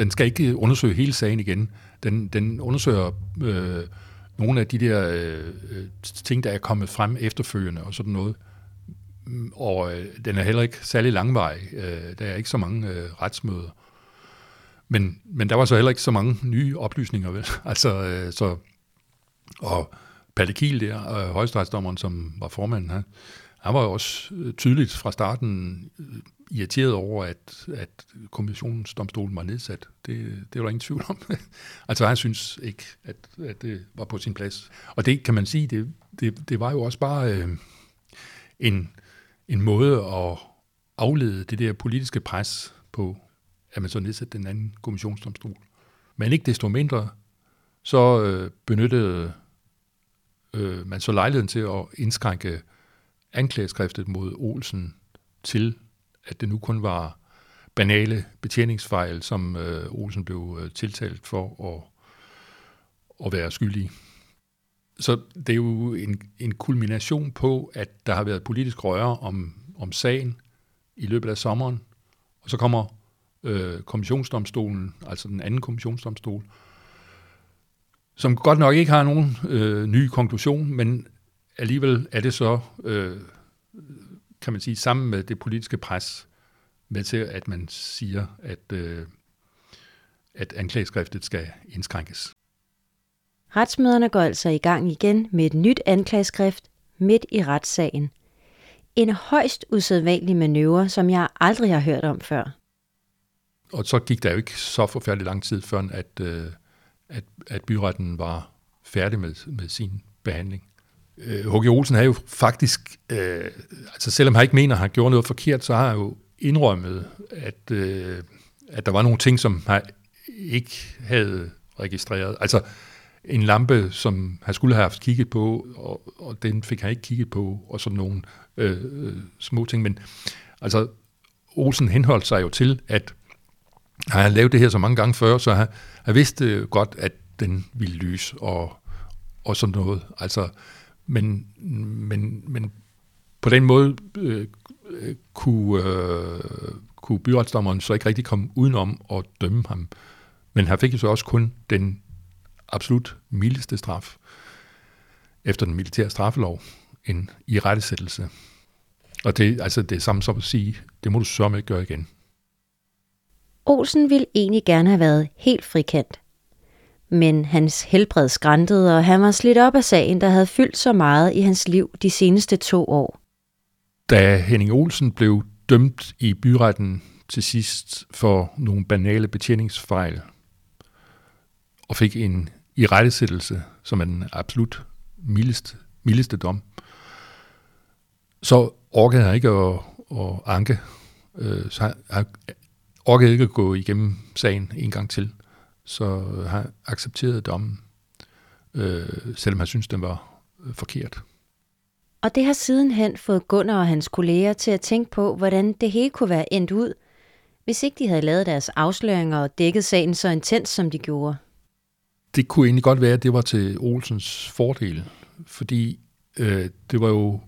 Den 0.00 0.10
skal 0.10 0.26
ikke 0.26 0.56
undersøge 0.56 0.94
hele 0.94 1.12
sagen 1.12 1.40
igen. 1.40 1.70
Den, 2.02 2.28
den 2.28 2.60
undersøger 2.60 3.10
øh, 3.42 3.84
nogle 4.38 4.60
af 4.60 4.66
de 4.66 4.78
der 4.78 5.10
øh, 5.14 5.84
ting, 6.02 6.44
der 6.44 6.50
er 6.50 6.58
kommet 6.58 6.88
frem 6.88 7.16
efterfølgende 7.20 7.82
og 7.82 7.94
sådan 7.94 8.12
noget. 8.12 8.36
Og 9.52 9.92
øh, 9.94 10.06
den 10.24 10.38
er 10.38 10.42
heller 10.42 10.62
ikke 10.62 10.76
særlig 10.82 11.12
langvarig. 11.12 11.60
Øh, 11.72 12.14
der 12.18 12.26
er 12.26 12.34
ikke 12.34 12.48
så 12.48 12.58
mange 12.58 12.88
øh, 12.88 13.10
retsmøder. 13.22 13.76
Men, 14.88 15.20
men 15.24 15.48
der 15.48 15.56
var 15.56 15.64
så 15.64 15.74
heller 15.74 15.88
ikke 15.88 16.02
så 16.02 16.10
mange 16.10 16.36
nye 16.42 16.78
oplysninger. 16.78 17.30
Vel? 17.30 17.46
Altså, 17.64 18.02
øh, 18.02 18.32
så, 18.32 18.56
og 19.58 19.94
Palle 20.36 20.52
Kiel 20.52 20.80
der, 20.80 21.12
øh, 21.16 21.30
højstrætsdommeren, 21.32 21.96
som 21.96 22.32
var 22.38 22.48
formanden, 22.48 22.90
her, 22.90 23.02
han 23.60 23.74
var 23.74 23.82
jo 23.82 23.92
også 23.92 24.34
øh, 24.34 24.54
tydeligt 24.54 24.92
fra 24.92 25.12
starten 25.12 25.90
øh, 25.98 26.06
irriteret 26.50 26.92
over, 26.92 27.24
at, 27.24 27.66
at 27.74 28.06
kommissionsdomstolen 28.30 29.36
var 29.36 29.42
nedsat. 29.42 29.88
Det, 30.06 30.44
det 30.52 30.60
var 30.60 30.66
der 30.66 30.68
ingen 30.68 30.80
tvivl 30.80 31.04
om. 31.08 31.18
altså 31.88 32.06
han 32.06 32.16
synes 32.16 32.58
ikke, 32.62 32.84
at, 33.04 33.16
at 33.44 33.62
det 33.62 33.86
var 33.94 34.04
på 34.04 34.18
sin 34.18 34.34
plads. 34.34 34.70
Og 34.96 35.06
det 35.06 35.22
kan 35.22 35.34
man 35.34 35.46
sige, 35.46 35.66
det, 35.66 35.92
det, 36.20 36.48
det 36.48 36.60
var 36.60 36.70
jo 36.70 36.82
også 36.82 36.98
bare 36.98 37.34
øh, 37.34 37.48
en, 38.58 38.90
en 39.48 39.62
måde 39.62 40.04
at 40.04 40.38
aflede 40.98 41.44
det 41.44 41.58
der 41.58 41.72
politiske 41.72 42.20
pres 42.20 42.74
på, 42.92 43.16
at 43.72 43.82
man 43.82 43.88
så 43.88 44.00
nedsatte 44.00 44.38
den 44.38 44.46
anden 44.46 44.74
kommissionsdomstol. 44.82 45.56
Men 46.16 46.32
ikke 46.32 46.46
desto 46.46 46.68
mindre, 46.68 47.08
så 47.82 48.22
øh, 48.22 48.50
benyttede 48.66 49.32
øh, 50.54 50.86
man 50.86 51.00
så 51.00 51.12
lejligheden 51.12 51.48
til 51.48 51.60
at 51.60 51.84
indskrænke 51.98 52.62
anklageskriftet 53.32 54.08
mod 54.08 54.34
Olsen 54.36 54.94
til 55.42 55.76
at 56.24 56.40
det 56.40 56.48
nu 56.48 56.58
kun 56.58 56.82
var 56.82 57.18
banale 57.74 58.24
betjeningsfejl, 58.40 59.22
som 59.22 59.56
øh, 59.56 59.86
Olsen 59.90 60.24
blev 60.24 60.58
øh, 60.62 60.70
tiltalt 60.70 61.26
for 61.26 61.74
at, 61.74 61.82
at 63.26 63.32
være 63.32 63.50
skyldig. 63.50 63.90
Så 64.98 65.20
det 65.34 65.48
er 65.48 65.54
jo 65.54 65.94
en, 65.94 66.20
en 66.38 66.54
kulmination 66.54 67.32
på, 67.32 67.72
at 67.74 68.06
der 68.06 68.14
har 68.14 68.24
været 68.24 68.44
politisk 68.44 68.84
røre 68.84 69.18
om, 69.18 69.54
om 69.78 69.92
sagen 69.92 70.40
i 70.96 71.06
løbet 71.06 71.30
af 71.30 71.38
sommeren, 71.38 71.80
og 72.40 72.50
så 72.50 72.56
kommer 72.56 72.96
øh, 73.42 73.82
kommissionsdomstolen, 73.82 74.94
altså 75.06 75.28
den 75.28 75.40
anden 75.40 75.60
kommissionsdomstol, 75.60 76.44
som 78.16 78.36
godt 78.36 78.58
nok 78.58 78.74
ikke 78.74 78.90
har 78.90 79.02
nogen 79.02 79.36
øh, 79.48 79.86
ny 79.86 80.06
konklusion, 80.06 80.74
men 80.74 81.06
alligevel 81.58 82.08
er 82.12 82.20
det 82.20 82.34
så 82.34 82.60
øh, 82.84 83.20
kan 84.40 84.52
man 84.52 84.60
sige, 84.60 84.76
sammen 84.76 85.10
med 85.10 85.22
det 85.22 85.38
politiske 85.38 85.76
pres, 85.76 86.28
med 86.88 87.04
til, 87.04 87.16
at 87.16 87.48
man 87.48 87.68
siger, 87.68 88.26
at, 88.42 88.72
øh, 88.72 89.06
at 90.34 90.52
anklageskriftet 90.52 91.24
skal 91.24 91.46
indskrænkes. 91.68 92.34
Retsmøderne 93.56 94.08
går 94.08 94.20
altså 94.20 94.48
i 94.48 94.58
gang 94.58 94.92
igen 94.92 95.28
med 95.32 95.46
et 95.46 95.54
nyt 95.54 95.80
anklageskrift 95.86 96.70
midt 96.98 97.26
i 97.32 97.44
retssagen. 97.44 98.10
En 98.96 99.10
højst 99.10 99.64
usædvanlig 99.72 100.36
manøvre, 100.36 100.88
som 100.88 101.10
jeg 101.10 101.28
aldrig 101.40 101.72
har 101.72 101.80
hørt 101.80 102.04
om 102.04 102.20
før. 102.20 102.56
Og 103.72 103.86
så 103.86 103.98
gik 103.98 104.22
der 104.22 104.30
jo 104.30 104.36
ikke 104.36 104.60
så 104.60 104.86
forfærdelig 104.86 105.24
lang 105.24 105.42
tid, 105.42 105.62
før 105.62 105.82
at, 105.92 106.20
øh, 106.20 106.46
at, 107.08 107.24
at 107.46 107.64
byretten 107.64 108.18
var 108.18 108.50
færdig 108.82 109.18
med, 109.18 109.34
med 109.46 109.68
sin 109.68 110.02
behandling. 110.22 110.69
Øh, 111.24 111.52
H.G. 111.52 111.68
Olsen 111.68 111.96
har 111.96 112.02
jo 112.02 112.14
faktisk, 112.26 112.96
øh, 113.12 113.44
altså 113.92 114.10
selvom 114.10 114.34
han 114.34 114.42
ikke 114.42 114.56
mener, 114.56 114.74
at 114.74 114.80
han 114.80 114.90
gjorde 114.90 115.10
noget 115.10 115.26
forkert, 115.26 115.64
så 115.64 115.74
har 115.74 115.88
han 115.88 115.96
jo 115.96 116.16
indrømmet, 116.38 117.06
at, 117.30 117.70
øh, 117.70 118.22
at 118.68 118.86
der 118.86 118.92
var 118.92 119.02
nogle 119.02 119.18
ting, 119.18 119.40
som 119.40 119.62
han 119.66 119.82
ikke 120.38 120.96
havde 121.00 121.50
registreret. 121.80 122.36
Altså 122.40 122.60
en 123.24 123.42
lampe, 123.42 123.88
som 123.90 124.38
han 124.42 124.54
skulle 124.54 124.74
have 124.74 124.82
haft 124.82 125.00
kigget 125.00 125.30
på, 125.30 125.66
og, 125.76 126.12
og 126.18 126.42
den 126.42 126.62
fik 126.62 126.80
han 126.80 126.90
ikke 126.90 127.02
kigget 127.02 127.30
på, 127.30 127.60
og 127.68 127.80
sådan 127.80 127.96
nogle 127.96 128.22
øh, 128.56 128.78
øh 128.82 129.16
små 129.38 129.64
ting. 129.64 129.82
Men 129.82 129.98
altså, 130.60 130.88
Olsen 131.56 131.88
henholdt 131.88 132.26
sig 132.26 132.42
jo 132.42 132.48
til, 132.48 132.80
at 132.88 133.14
han 134.08 134.22
havde 134.22 134.34
lavet 134.34 134.52
det 134.52 134.60
her 134.60 134.68
så 134.68 134.78
mange 134.78 134.96
gange 134.96 135.14
før, 135.14 135.38
så 135.38 135.54
han, 135.54 135.66
han 136.04 136.14
vidste 136.14 136.66
godt, 136.70 136.94
at 136.98 137.12
den 137.40 137.66
ville 137.74 137.96
lyse, 137.96 138.38
og 138.38 138.80
og 139.44 139.56
sådan 139.56 139.80
noget. 139.80 140.02
Altså, 140.18 140.48
men, 141.10 141.46
men, 142.08 142.44
men 142.46 142.72
på 143.40 143.50
den 143.50 143.64
måde 143.64 143.96
øh, 144.18 144.46
øh 144.90 145.14
kunne, 145.34 145.84
øh, 145.84 146.40
kunne 146.96 147.18
byretsdommeren 147.18 147.80
så 147.80 147.92
ikke 147.92 148.06
rigtig 148.06 148.24
komme 148.24 148.48
udenom 148.54 149.00
at 149.12 149.24
dømme 149.40 149.64
ham. 149.68 149.88
Men 150.54 150.66
han 150.66 150.78
fik 150.78 150.92
jo 150.92 150.98
så 150.98 151.06
også 151.08 151.24
kun 151.24 151.52
den 151.70 152.02
absolut 152.68 153.16
mildeste 153.30 153.76
straf 153.76 154.16
efter 155.44 155.66
den 155.66 155.74
militære 155.74 156.10
straffelov, 156.10 156.60
en 157.04 157.30
i. 157.46 158.28
Og 159.24 159.36
det, 159.36 159.60
altså 159.60 159.82
det 159.82 159.96
er 159.96 160.00
samme 160.00 160.22
som 160.22 160.36
at 160.36 160.42
sige, 160.42 160.76
det 161.04 161.12
må 161.12 161.18
du 161.18 161.24
sørge 161.24 161.50
med 161.50 161.62
gøre 161.66 161.82
igen. 161.82 162.08
Olsen 163.66 164.10
ville 164.10 164.26
egentlig 164.34 164.62
gerne 164.66 164.88
have 164.88 165.00
været 165.00 165.28
helt 165.36 165.64
frikendt. 165.64 166.20
Men 167.10 167.44
hans 167.44 167.82
helbred 167.82 168.28
skræntede, 168.28 168.96
og 168.96 169.04
han 169.04 169.22
var 169.22 169.30
slidt 169.30 169.58
op 169.58 169.74
af 169.74 169.84
sagen, 169.84 170.20
der 170.20 170.28
havde 170.28 170.46
fyldt 170.46 170.76
så 170.76 170.92
meget 170.92 171.34
i 171.34 171.40
hans 171.40 171.68
liv 171.68 171.90
de 172.02 172.10
seneste 172.10 172.56
to 172.56 172.84
år. 172.84 173.20
Da 174.10 174.36
Henning 174.36 174.72
Olsen 174.72 175.12
blev 175.12 175.44
dømt 175.68 176.14
i 176.18 176.34
byretten 176.34 177.02
til 177.28 177.42
sidst 177.42 178.04
for 178.10 178.52
nogle 178.56 178.84
banale 178.84 179.28
betjeningsfejl, 179.28 180.20
og 181.88 181.96
fik 181.96 182.16
en 182.16 182.48
i 182.76 182.86
rettesættelse, 182.86 183.62
som 183.82 184.00
er 184.00 184.04
den 184.04 184.24
absolut 184.32 184.82
mildeste, 185.16 185.76
mildeste 186.02 186.36
dom, 186.36 186.62
så 188.42 188.70
orkede 188.90 189.22
han 189.22 189.34
ikke 189.34 189.48
at, 189.48 189.78
at 190.10 190.40
anke. 190.46 190.78
Øh, 191.38 191.70
så 191.70 191.92
han 192.10 192.26
orkede 193.04 193.32
ikke 193.32 193.44
at 193.44 193.50
gå 193.50 193.74
igennem 193.74 194.16
sagen 194.36 194.72
en 194.76 194.90
gang 194.90 195.10
til. 195.10 195.30
Så 195.90 196.20
han 196.48 196.66
accepterede 196.86 197.40
dommen, 197.40 197.80
øh, 198.74 199.08
selvom 199.36 199.58
han 199.60 199.66
syntes, 199.66 199.88
den 199.88 200.02
var 200.02 200.42
øh, 200.66 200.74
forkert. 200.74 201.22
Og 202.20 202.34
det 202.34 202.44
har 202.44 202.52
sidenhen 202.52 203.16
fået 203.16 203.48
Gunnar 203.48 203.78
og 203.78 203.86
hans 203.86 204.08
kolleger 204.08 204.52
til 204.52 204.70
at 204.70 204.80
tænke 204.80 205.10
på, 205.10 205.36
hvordan 205.36 205.72
det 205.72 205.90
hele 205.90 206.10
kunne 206.10 206.28
være 206.28 206.52
endt 206.52 206.70
ud, 206.70 206.94
hvis 207.64 207.82
ikke 207.82 207.98
de 207.98 208.08
havde 208.08 208.20
lavet 208.20 208.46
deres 208.46 208.68
afsløringer 208.68 209.38
og 209.38 209.58
dækket 209.58 209.84
sagen 209.84 210.14
så 210.14 210.28
intens, 210.28 210.68
som 210.68 210.90
de 210.90 210.98
gjorde. 210.98 211.36
Det 212.34 212.48
kunne 212.48 212.66
egentlig 212.66 212.84
godt 212.84 213.00
være, 213.00 213.12
at 213.12 213.22
det 213.22 213.32
var 213.32 213.42
til 213.42 213.78
Olsens 213.78 214.48
fordel, 214.48 215.04
fordi 215.46 216.00
øh, 216.38 216.70
det 216.90 217.00
var 217.00 217.08
jo 217.08 217.40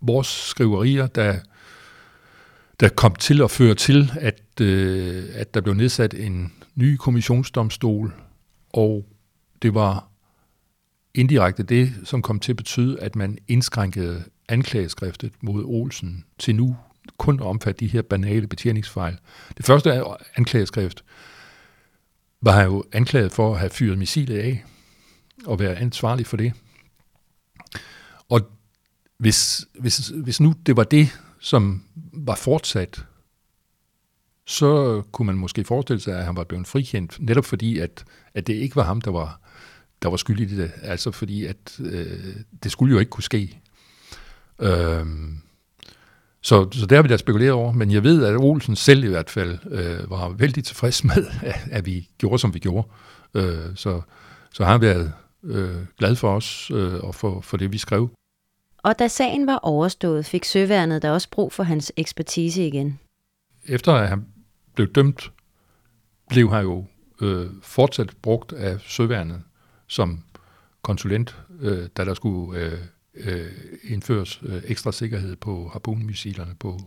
vores 0.00 0.26
skriverier, 0.26 1.06
der, 1.06 1.40
der 2.80 2.88
kom 2.88 3.14
til 3.14 3.42
at 3.42 3.50
føre 3.50 3.74
til, 3.74 4.12
at, 4.20 4.60
øh, 4.60 5.24
at 5.34 5.54
der 5.54 5.60
blev 5.60 5.74
nedsat 5.74 6.14
en 6.14 6.52
ny 6.74 6.96
kommissionsdomstol, 6.96 8.14
og 8.72 9.06
det 9.62 9.74
var 9.74 10.08
indirekte 11.14 11.62
det, 11.62 11.94
som 12.04 12.22
kom 12.22 12.40
til 12.40 12.52
at 12.52 12.56
betyde, 12.56 13.00
at 13.00 13.16
man 13.16 13.38
indskrænkede 13.48 14.24
anklageskriftet 14.48 15.32
mod 15.40 15.64
Olsen 15.64 16.24
til 16.38 16.54
nu 16.56 16.76
kun 17.18 17.40
at 17.40 17.46
omfatte 17.46 17.80
de 17.80 17.86
her 17.86 18.02
banale 18.02 18.46
betjeningsfejl. 18.46 19.18
Det 19.56 19.66
første 19.66 20.04
anklageskrift 20.36 21.04
var 22.40 22.52
han 22.52 22.66
jo 22.66 22.84
anklaget 22.92 23.32
for 23.32 23.52
at 23.52 23.58
have 23.58 23.70
fyret 23.70 23.98
missilet 23.98 24.38
af 24.38 24.64
og 25.46 25.58
være 25.58 25.76
ansvarlig 25.76 26.26
for 26.26 26.36
det. 26.36 26.52
Og 28.28 28.40
hvis, 29.18 29.66
hvis, 29.78 30.08
hvis 30.08 30.40
nu 30.40 30.54
det 30.66 30.76
var 30.76 30.84
det, 30.84 31.18
som 31.46 31.82
var 32.12 32.34
fortsat, 32.34 33.04
så 34.46 35.02
kunne 35.12 35.26
man 35.26 35.38
måske 35.38 35.64
forestille 35.64 36.00
sig, 36.00 36.18
at 36.18 36.24
han 36.24 36.36
var 36.36 36.44
blevet 36.44 36.66
frikendt, 36.66 37.16
netop 37.20 37.44
fordi, 37.44 37.78
at, 37.78 38.04
at 38.34 38.46
det 38.46 38.54
ikke 38.54 38.76
var 38.76 38.82
ham, 38.82 39.00
der 39.00 39.10
var, 39.10 39.40
der 40.02 40.08
var 40.08 40.16
skyldig 40.16 40.52
i 40.52 40.56
det. 40.56 40.72
Altså 40.82 41.10
fordi, 41.10 41.44
at 41.44 41.80
øh, 41.80 42.36
det 42.62 42.72
skulle 42.72 42.92
jo 42.92 42.98
ikke 42.98 43.10
kunne 43.10 43.22
ske. 43.22 43.60
Øhm, 44.58 45.38
så, 46.42 46.68
så 46.72 46.86
der 46.86 47.02
vil 47.02 47.10
jeg 47.10 47.18
spekulere 47.18 47.52
over, 47.52 47.72
men 47.72 47.90
jeg 47.90 48.02
ved, 48.02 48.24
at 48.24 48.36
Olsen 48.36 48.76
selv 48.76 49.04
i 49.04 49.08
hvert 49.08 49.30
fald 49.30 49.58
øh, 49.70 50.10
var 50.10 50.28
vældig 50.28 50.64
tilfreds 50.64 51.04
med, 51.04 51.26
at, 51.42 51.68
at 51.78 51.86
vi 51.86 52.08
gjorde, 52.18 52.38
som 52.38 52.54
vi 52.54 52.58
gjorde. 52.58 52.88
Øh, 53.34 53.76
så, 53.76 54.00
så 54.52 54.64
har 54.64 54.72
han 54.72 54.80
været 54.80 55.12
øh, 55.44 55.76
glad 55.98 56.16
for 56.16 56.36
os 56.36 56.70
øh, 56.70 56.94
og 56.94 57.14
for, 57.14 57.40
for 57.40 57.56
det, 57.56 57.72
vi 57.72 57.78
skrev. 57.78 58.10
Og 58.86 58.98
da 58.98 59.08
sagen 59.08 59.46
var 59.46 59.58
overstået, 59.62 60.26
fik 60.26 60.44
Søværnet 60.44 61.02
da 61.02 61.10
også 61.10 61.30
brug 61.30 61.52
for 61.52 61.62
hans 61.62 61.92
ekspertise 61.96 62.66
igen. 62.66 62.98
Efter 63.64 63.92
at 63.92 64.08
han 64.08 64.26
blev 64.74 64.92
dømt, 64.92 65.32
blev 66.28 66.50
han 66.50 66.62
jo 66.62 66.84
øh, 67.20 67.46
fortsat 67.62 68.10
brugt 68.22 68.52
af 68.52 68.80
Søværnet 68.80 69.42
som 69.86 70.22
konsulent, 70.82 71.36
øh, 71.60 71.88
da 71.96 72.04
der 72.04 72.14
skulle 72.14 72.60
øh, 72.60 72.78
øh, 73.14 73.52
indføres 73.84 74.40
øh, 74.42 74.62
ekstra 74.66 74.92
sikkerhed 74.92 75.36
på 75.36 75.70
harpunmissilerne 75.72 76.54
på 76.60 76.80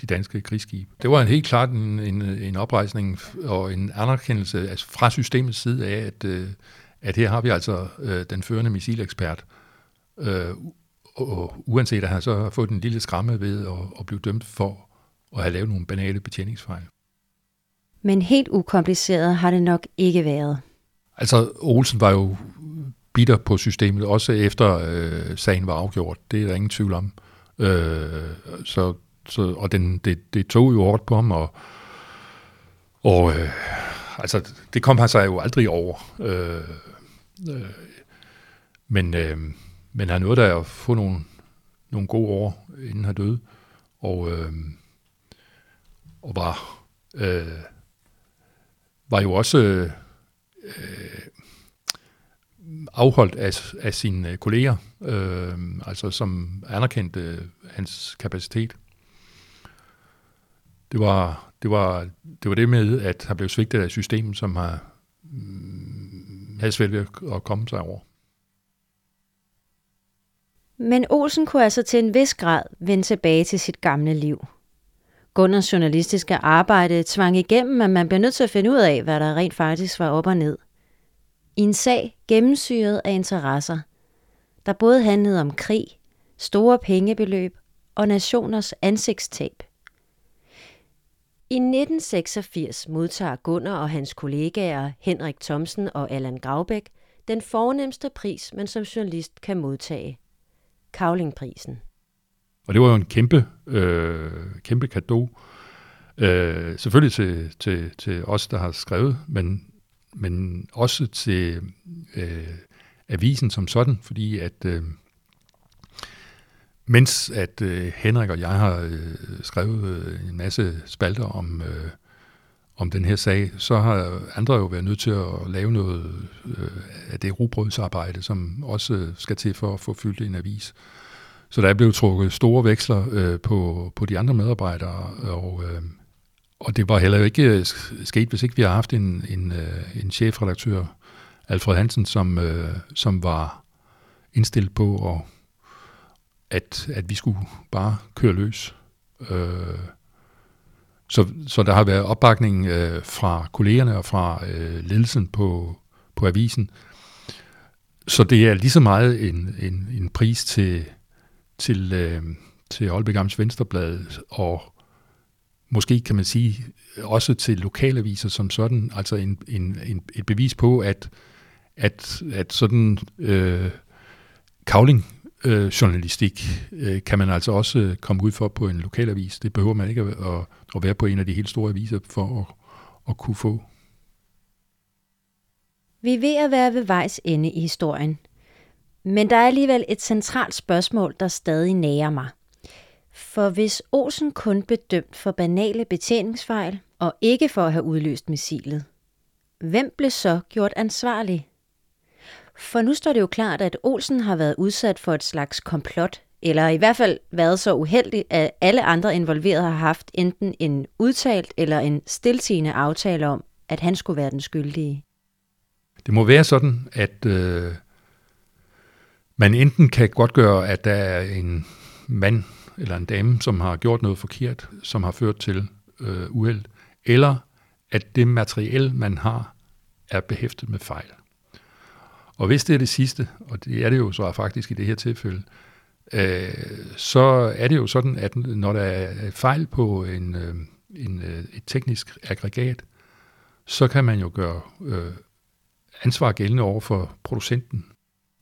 de 0.00 0.06
danske 0.06 0.40
krigsskibe. 0.40 0.90
Det 1.02 1.10
var 1.10 1.22
en 1.22 1.28
helt 1.28 1.46
klart 1.46 1.70
en, 1.70 1.98
en, 1.98 2.22
en 2.22 2.56
oprejsning 2.56 3.18
og 3.44 3.72
en 3.72 3.90
anerkendelse 3.94 4.70
altså 4.70 4.86
fra 4.86 5.10
systemets 5.10 5.58
side 5.58 5.86
af, 5.86 6.06
at, 6.06 6.24
øh, 6.24 6.48
at 7.02 7.16
her 7.16 7.28
har 7.28 7.40
vi 7.40 7.48
altså 7.48 7.88
øh, 7.98 8.24
den 8.30 8.42
førende 8.42 8.70
missilekspert, 8.70 9.44
øh, 10.18 10.50
og 11.16 11.54
uanset 11.66 12.04
at 12.04 12.08
han 12.08 12.22
så 12.22 12.42
har 12.42 12.50
fået 12.50 12.70
en 12.70 12.80
lille 12.80 13.00
skræmme 13.00 13.40
ved 13.40 13.66
at, 13.66 13.72
at 14.00 14.06
blive 14.06 14.20
dømt 14.20 14.44
for 14.44 14.88
at 15.36 15.42
have 15.42 15.52
lavet 15.52 15.68
nogle 15.68 15.86
banale 15.86 16.20
betjeningsfejl. 16.20 16.82
Men 18.02 18.22
helt 18.22 18.48
ukompliceret 18.48 19.36
har 19.36 19.50
det 19.50 19.62
nok 19.62 19.86
ikke 19.96 20.24
været. 20.24 20.58
Altså, 21.16 21.50
Olsen 21.60 22.00
var 22.00 22.10
jo 22.10 22.36
bitter 23.12 23.36
på 23.36 23.56
systemet, 23.56 24.04
også 24.04 24.32
efter 24.32 24.80
øh, 24.88 25.36
sagen 25.38 25.66
var 25.66 25.74
afgjort. 25.74 26.18
Det 26.30 26.42
er 26.42 26.46
der 26.46 26.54
ingen 26.54 26.70
tvivl 26.70 26.92
om. 26.92 27.12
Øh, 27.58 28.22
så, 28.64 28.94
så, 29.28 29.52
og 29.52 29.72
den, 29.72 29.98
det, 29.98 30.34
det 30.34 30.46
tog 30.46 30.72
jo 30.72 30.82
hårdt 30.82 31.06
på 31.06 31.14
ham, 31.14 31.30
og, 31.30 31.54
og 33.02 33.30
øh, 33.30 33.50
altså, 34.18 34.52
det 34.74 34.82
kom 34.82 34.98
han 34.98 35.08
sig 35.08 35.26
jo 35.26 35.38
aldrig 35.38 35.68
over. 35.68 35.94
Øh, 36.20 36.60
øh, 37.50 37.70
men, 38.88 39.14
øh, 39.14 39.36
men 39.96 40.08
han 40.08 40.20
nåede 40.20 40.40
da 40.40 40.58
at 40.58 40.66
få 40.66 40.94
nogle, 40.94 41.18
nogle 41.90 42.08
gode 42.08 42.28
år, 42.28 42.70
inden 42.78 43.04
han 43.04 43.14
døde, 43.14 43.38
og, 43.98 44.30
øh, 44.30 44.52
og 46.22 46.36
var, 46.36 46.84
øh, 47.14 47.62
var 49.08 49.20
jo 49.20 49.32
også 49.32 49.58
øh, 49.58 49.90
øh 50.64 51.20
afholdt 52.92 53.34
af, 53.34 53.74
af 53.80 53.94
sine 53.94 54.36
kolleger, 54.36 54.76
øh, 55.00 55.58
altså 55.86 56.10
som 56.10 56.62
anerkendte 56.68 57.20
øh, 57.20 57.38
hans 57.70 58.16
kapacitet. 58.18 58.76
Det 60.92 61.00
var, 61.00 61.52
det 61.62 61.70
var, 61.70 62.08
det 62.42 62.48
var 62.48 62.54
det 62.54 62.68
med, 62.68 63.00
at 63.00 63.24
han 63.28 63.36
blev 63.36 63.48
svigtet 63.48 63.80
af 63.80 63.90
systemet, 63.90 64.36
som 64.36 64.56
har 64.56 64.84
mm, 65.22 66.56
havde 66.60 66.72
svært 66.72 66.92
ved 66.92 67.06
at 67.32 67.44
komme 67.44 67.68
sig 67.68 67.80
over. 67.80 68.00
Men 70.78 71.06
Olsen 71.10 71.46
kunne 71.46 71.64
altså 71.64 71.82
til 71.82 71.98
en 71.98 72.14
vis 72.14 72.34
grad 72.34 72.62
vende 72.78 73.04
tilbage 73.04 73.44
til 73.44 73.60
sit 73.60 73.80
gamle 73.80 74.14
liv. 74.14 74.46
Gunners 75.34 75.72
journalistiske 75.72 76.36
arbejde 76.36 77.04
tvang 77.06 77.36
igennem, 77.36 77.80
at 77.80 77.90
man 77.90 78.08
blev 78.08 78.20
nødt 78.20 78.34
til 78.34 78.44
at 78.44 78.50
finde 78.50 78.70
ud 78.70 78.78
af, 78.78 79.02
hvad 79.02 79.20
der 79.20 79.34
rent 79.34 79.54
faktisk 79.54 79.98
var 79.98 80.10
op 80.10 80.26
og 80.26 80.36
ned. 80.36 80.58
I 81.56 81.60
en 81.62 81.74
sag 81.74 82.16
gennemsyret 82.28 83.00
af 83.04 83.12
interesser, 83.12 83.78
der 84.66 84.72
både 84.72 85.02
handlede 85.02 85.40
om 85.40 85.50
krig, 85.50 85.86
store 86.36 86.78
pengebeløb 86.78 87.56
og 87.94 88.08
nationers 88.08 88.72
ansigtstab. 88.82 89.62
I 91.50 91.54
1986 91.54 92.88
modtager 92.88 93.36
Gunnar 93.36 93.78
og 93.78 93.90
hans 93.90 94.14
kollegaer 94.14 94.92
Henrik 95.00 95.40
Thomsen 95.40 95.90
og 95.94 96.10
Allan 96.10 96.36
Gravbæk 96.36 96.88
den 97.28 97.42
fornemmeste 97.42 98.10
pris, 98.10 98.52
man 98.54 98.66
som 98.66 98.82
journalist 98.82 99.40
kan 99.40 99.56
modtage. 99.56 100.18
Kavlingprisen. 100.96 101.78
Og 102.66 102.74
det 102.74 102.82
var 102.82 102.88
jo 102.88 102.94
en 102.94 103.04
kæmpe, 103.04 103.46
øh, 103.66 104.32
kæmpe 104.64 104.86
gave. 104.86 105.28
Øh, 106.18 106.78
selvfølgelig 106.78 107.12
til, 107.12 107.54
til, 107.60 107.90
til 107.98 108.24
os, 108.24 108.48
der 108.48 108.58
har 108.58 108.72
skrevet, 108.72 109.18
men, 109.28 109.66
men 110.14 110.66
også 110.72 111.06
til 111.06 111.62
øh, 112.16 112.48
avisen 113.08 113.50
som 113.50 113.68
sådan, 113.68 113.98
fordi 114.02 114.38
at 114.38 114.64
øh, 114.64 114.82
mens 116.86 117.30
at 117.30 117.62
øh, 117.62 117.92
Henrik 117.96 118.30
og 118.30 118.40
jeg 118.40 118.50
har 118.52 118.78
øh, 118.78 119.14
skrevet 119.42 119.84
øh, 119.84 120.28
en 120.28 120.36
masse 120.36 120.82
spalter 120.86 121.24
om, 121.24 121.62
øh, 121.62 121.90
om 122.76 122.90
den 122.90 123.04
her 123.04 123.16
sag, 123.16 123.50
så 123.58 123.78
har 123.78 124.20
andre 124.36 124.54
jo 124.54 124.64
været 124.64 124.84
nødt 124.84 124.98
til 124.98 125.10
at 125.10 125.50
lave 125.50 125.72
noget 125.72 126.12
øh, 126.44 126.70
af 127.10 127.20
det 127.20 127.40
rugbrødsarbejde, 127.40 128.22
som 128.22 128.64
også 128.64 129.12
skal 129.18 129.36
til 129.36 129.54
for 129.54 129.74
at 129.74 129.80
få 129.80 129.94
fyldt 129.94 130.20
en 130.20 130.34
avis. 130.34 130.74
Så 131.48 131.60
der 131.60 131.68
er 131.68 131.74
blevet 131.74 131.94
trukket 131.94 132.32
store 132.32 132.64
veksler 132.64 133.06
øh, 133.10 133.40
på, 133.40 133.92
på 133.96 134.06
de 134.06 134.18
andre 134.18 134.34
medarbejdere, 134.34 135.10
og, 135.30 135.62
øh, 135.64 135.82
og 136.60 136.76
det 136.76 136.88
var 136.88 136.98
heller 136.98 137.24
ikke 137.24 137.42
øh, 137.42 137.66
sket, 138.04 138.28
hvis 138.28 138.42
ikke 138.42 138.56
vi 138.56 138.62
har 138.62 138.74
haft 138.74 138.92
en, 138.92 139.24
en, 139.28 139.52
øh, 139.52 140.02
en 140.02 140.10
chefredaktør, 140.10 140.84
Alfred 141.48 141.76
Hansen, 141.76 142.06
som, 142.06 142.38
øh, 142.38 142.76
som 142.94 143.22
var 143.22 143.62
indstillet 144.34 144.74
på, 144.74 145.14
at, 145.14 145.22
at, 146.50 146.88
at 146.94 147.08
vi 147.10 147.14
skulle 147.14 147.38
bare 147.70 147.96
køre 148.14 148.32
løs. 148.32 148.74
Øh, 149.30 149.78
så, 151.08 151.26
så 151.46 151.62
der 151.62 151.74
har 151.74 151.84
været 151.84 152.02
opbakning 152.02 152.66
øh, 152.66 153.04
fra 153.04 153.48
kollegerne 153.52 153.96
og 153.96 154.04
fra 154.04 154.44
øh, 154.46 154.84
ledelsen 154.84 155.28
på, 155.28 155.76
på 156.14 156.26
avisen. 156.26 156.70
Så 158.08 158.24
det 158.24 158.48
er 158.48 158.54
lige 158.54 158.70
så 158.70 158.80
meget 158.80 159.28
en, 159.28 159.54
en, 159.58 159.88
en 159.96 160.08
pris 160.08 160.44
til, 160.44 160.84
til, 161.58 161.92
øh, 161.92 162.22
til 162.70 162.88
Aalbæk 162.88 163.16
Amts 163.16 163.38
Venstreblad, 163.38 164.00
og 164.30 164.62
måske 165.70 166.00
kan 166.00 166.16
man 166.16 166.24
sige 166.24 166.64
også 167.02 167.34
til 167.34 167.58
lokalaviser 167.58 168.28
som 168.28 168.50
sådan, 168.50 168.90
altså 168.96 169.16
en, 169.16 169.38
en, 169.48 169.78
en, 169.86 170.02
et 170.14 170.26
bevis 170.26 170.54
på, 170.54 170.78
at, 170.78 171.08
at, 171.76 172.22
at 172.32 172.52
sådan 172.52 172.98
øh, 173.18 173.70
kavling 174.66 175.06
øh, 175.44 175.66
journalistik 175.66 176.46
øh, 176.72 177.02
kan 177.02 177.18
man 177.18 177.30
altså 177.30 177.52
også 177.52 177.78
øh, 177.78 177.96
komme 177.96 178.22
ud 178.22 178.32
for 178.32 178.48
på 178.48 178.68
en 178.68 178.78
lokalavis. 178.78 179.38
Det 179.38 179.52
behøver 179.52 179.74
man 179.74 179.88
ikke 179.88 180.00
at, 180.00 180.08
at, 180.08 180.46
at 180.74 180.82
være 180.82 180.94
på 180.94 181.06
en 181.06 181.18
af 181.18 181.26
de 181.26 181.32
helt 181.32 181.48
store 181.48 181.70
aviser 181.70 181.98
for 182.10 182.40
at, 182.40 182.54
at 183.08 183.16
kunne 183.16 183.34
få. 183.34 183.60
Vi 186.00 186.14
er 186.14 186.20
ved 186.20 186.36
at 186.36 186.50
være 186.50 186.74
ved 186.74 186.82
vejs 186.82 187.20
ende 187.24 187.50
i 187.50 187.60
historien. 187.60 188.18
Men 189.04 189.30
der 189.30 189.36
er 189.36 189.46
alligevel 189.46 189.84
et 189.88 190.02
centralt 190.02 190.54
spørgsmål, 190.54 191.14
der 191.20 191.28
stadig 191.28 191.74
nærer 191.74 192.10
mig. 192.10 192.28
For 193.12 193.50
hvis 193.50 193.82
Olsen 193.92 194.32
kun 194.32 194.62
blev 194.62 194.78
dømt 194.90 195.16
for 195.16 195.32
banale 195.32 195.84
betjeningsfejl 195.84 196.78
og 196.98 197.14
ikke 197.20 197.48
for 197.48 197.62
at 197.62 197.72
have 197.72 197.84
udløst 197.84 198.28
missilet, 198.28 198.84
hvem 199.60 199.94
blev 199.98 200.10
så 200.10 200.40
gjort 200.48 200.72
ansvarlig? 200.76 201.48
For 202.58 202.82
nu 202.82 202.94
står 202.94 203.12
det 203.12 203.20
jo 203.20 203.26
klart, 203.26 203.60
at 203.60 203.76
Olsen 203.82 204.20
har 204.20 204.36
været 204.36 204.54
udsat 204.58 204.98
for 204.98 205.14
et 205.14 205.22
slags 205.22 205.60
komplot, 205.60 206.20
eller 206.42 206.68
i 206.68 206.76
hvert 206.76 206.96
fald 206.96 207.18
været 207.30 207.60
så 207.60 207.74
uheldig, 207.74 208.24
at 208.30 208.50
alle 208.60 208.84
andre 208.84 209.14
involverede 209.14 209.62
har 209.62 209.70
haft 209.70 210.10
enten 210.14 210.54
en 210.58 210.86
udtalt 210.98 211.54
eller 211.56 211.78
en 211.78 212.02
stiltigende 212.06 212.72
aftale 212.72 213.26
om, 213.26 213.44
at 213.68 213.80
han 213.80 213.96
skulle 213.96 214.16
være 214.16 214.30
den 214.30 214.40
skyldige. 214.40 215.04
Det 216.06 216.14
må 216.14 216.24
være 216.24 216.44
sådan, 216.44 216.88
at 216.92 217.26
øh, 217.26 217.72
man 219.36 219.54
enten 219.54 219.88
kan 219.88 220.08
godt 220.08 220.32
gøre, 220.32 220.68
at 220.68 220.84
der 220.84 220.94
er 220.94 221.20
en 221.20 221.66
mand 222.06 222.44
eller 222.78 222.96
en 222.96 223.04
dame, 223.04 223.42
som 223.42 223.60
har 223.60 223.76
gjort 223.76 224.02
noget 224.02 224.18
forkert, 224.18 224.68
som 224.82 225.02
har 225.02 225.10
ført 225.10 225.36
til 225.36 225.68
øh, 226.00 226.30
uheld, 226.30 226.64
eller 227.04 227.36
at 227.92 228.16
det 228.16 228.28
materiel, 228.28 228.94
man 228.94 229.18
har, 229.18 229.54
er 230.10 230.20
behæftet 230.20 230.68
med 230.68 230.78
fejl. 230.78 231.06
Og 232.36 232.46
hvis 232.46 232.64
det 232.64 232.74
er 232.74 232.78
det 232.78 232.88
sidste, 232.88 233.28
og 233.40 233.64
det 233.64 233.84
er 233.84 233.90
det 233.90 233.98
jo 233.98 234.12
så 234.12 234.32
faktisk 234.32 234.70
i 234.70 234.74
det 234.74 234.86
her 234.86 234.94
tilfælde, 234.94 235.42
øh, 236.12 236.54
så 236.96 237.54
er 237.56 237.68
det 237.68 237.76
jo 237.76 237.86
sådan, 237.86 238.18
at 238.18 238.36
når 238.36 238.72
der 238.72 238.80
er 238.80 239.30
fejl 239.30 239.66
på 239.66 240.04
en, 240.04 240.34
øh, 240.34 240.54
en, 240.96 241.22
øh, 241.22 241.44
et 241.54 241.62
teknisk 241.66 242.18
aggregat, 242.22 242.82
så 243.66 243.88
kan 243.88 244.04
man 244.04 244.18
jo 244.18 244.30
gøre 244.34 244.60
øh, 244.80 245.12
ansvar 246.02 246.32
gældende 246.32 246.62
over 246.62 246.80
for 246.80 247.16
producenten. 247.22 247.86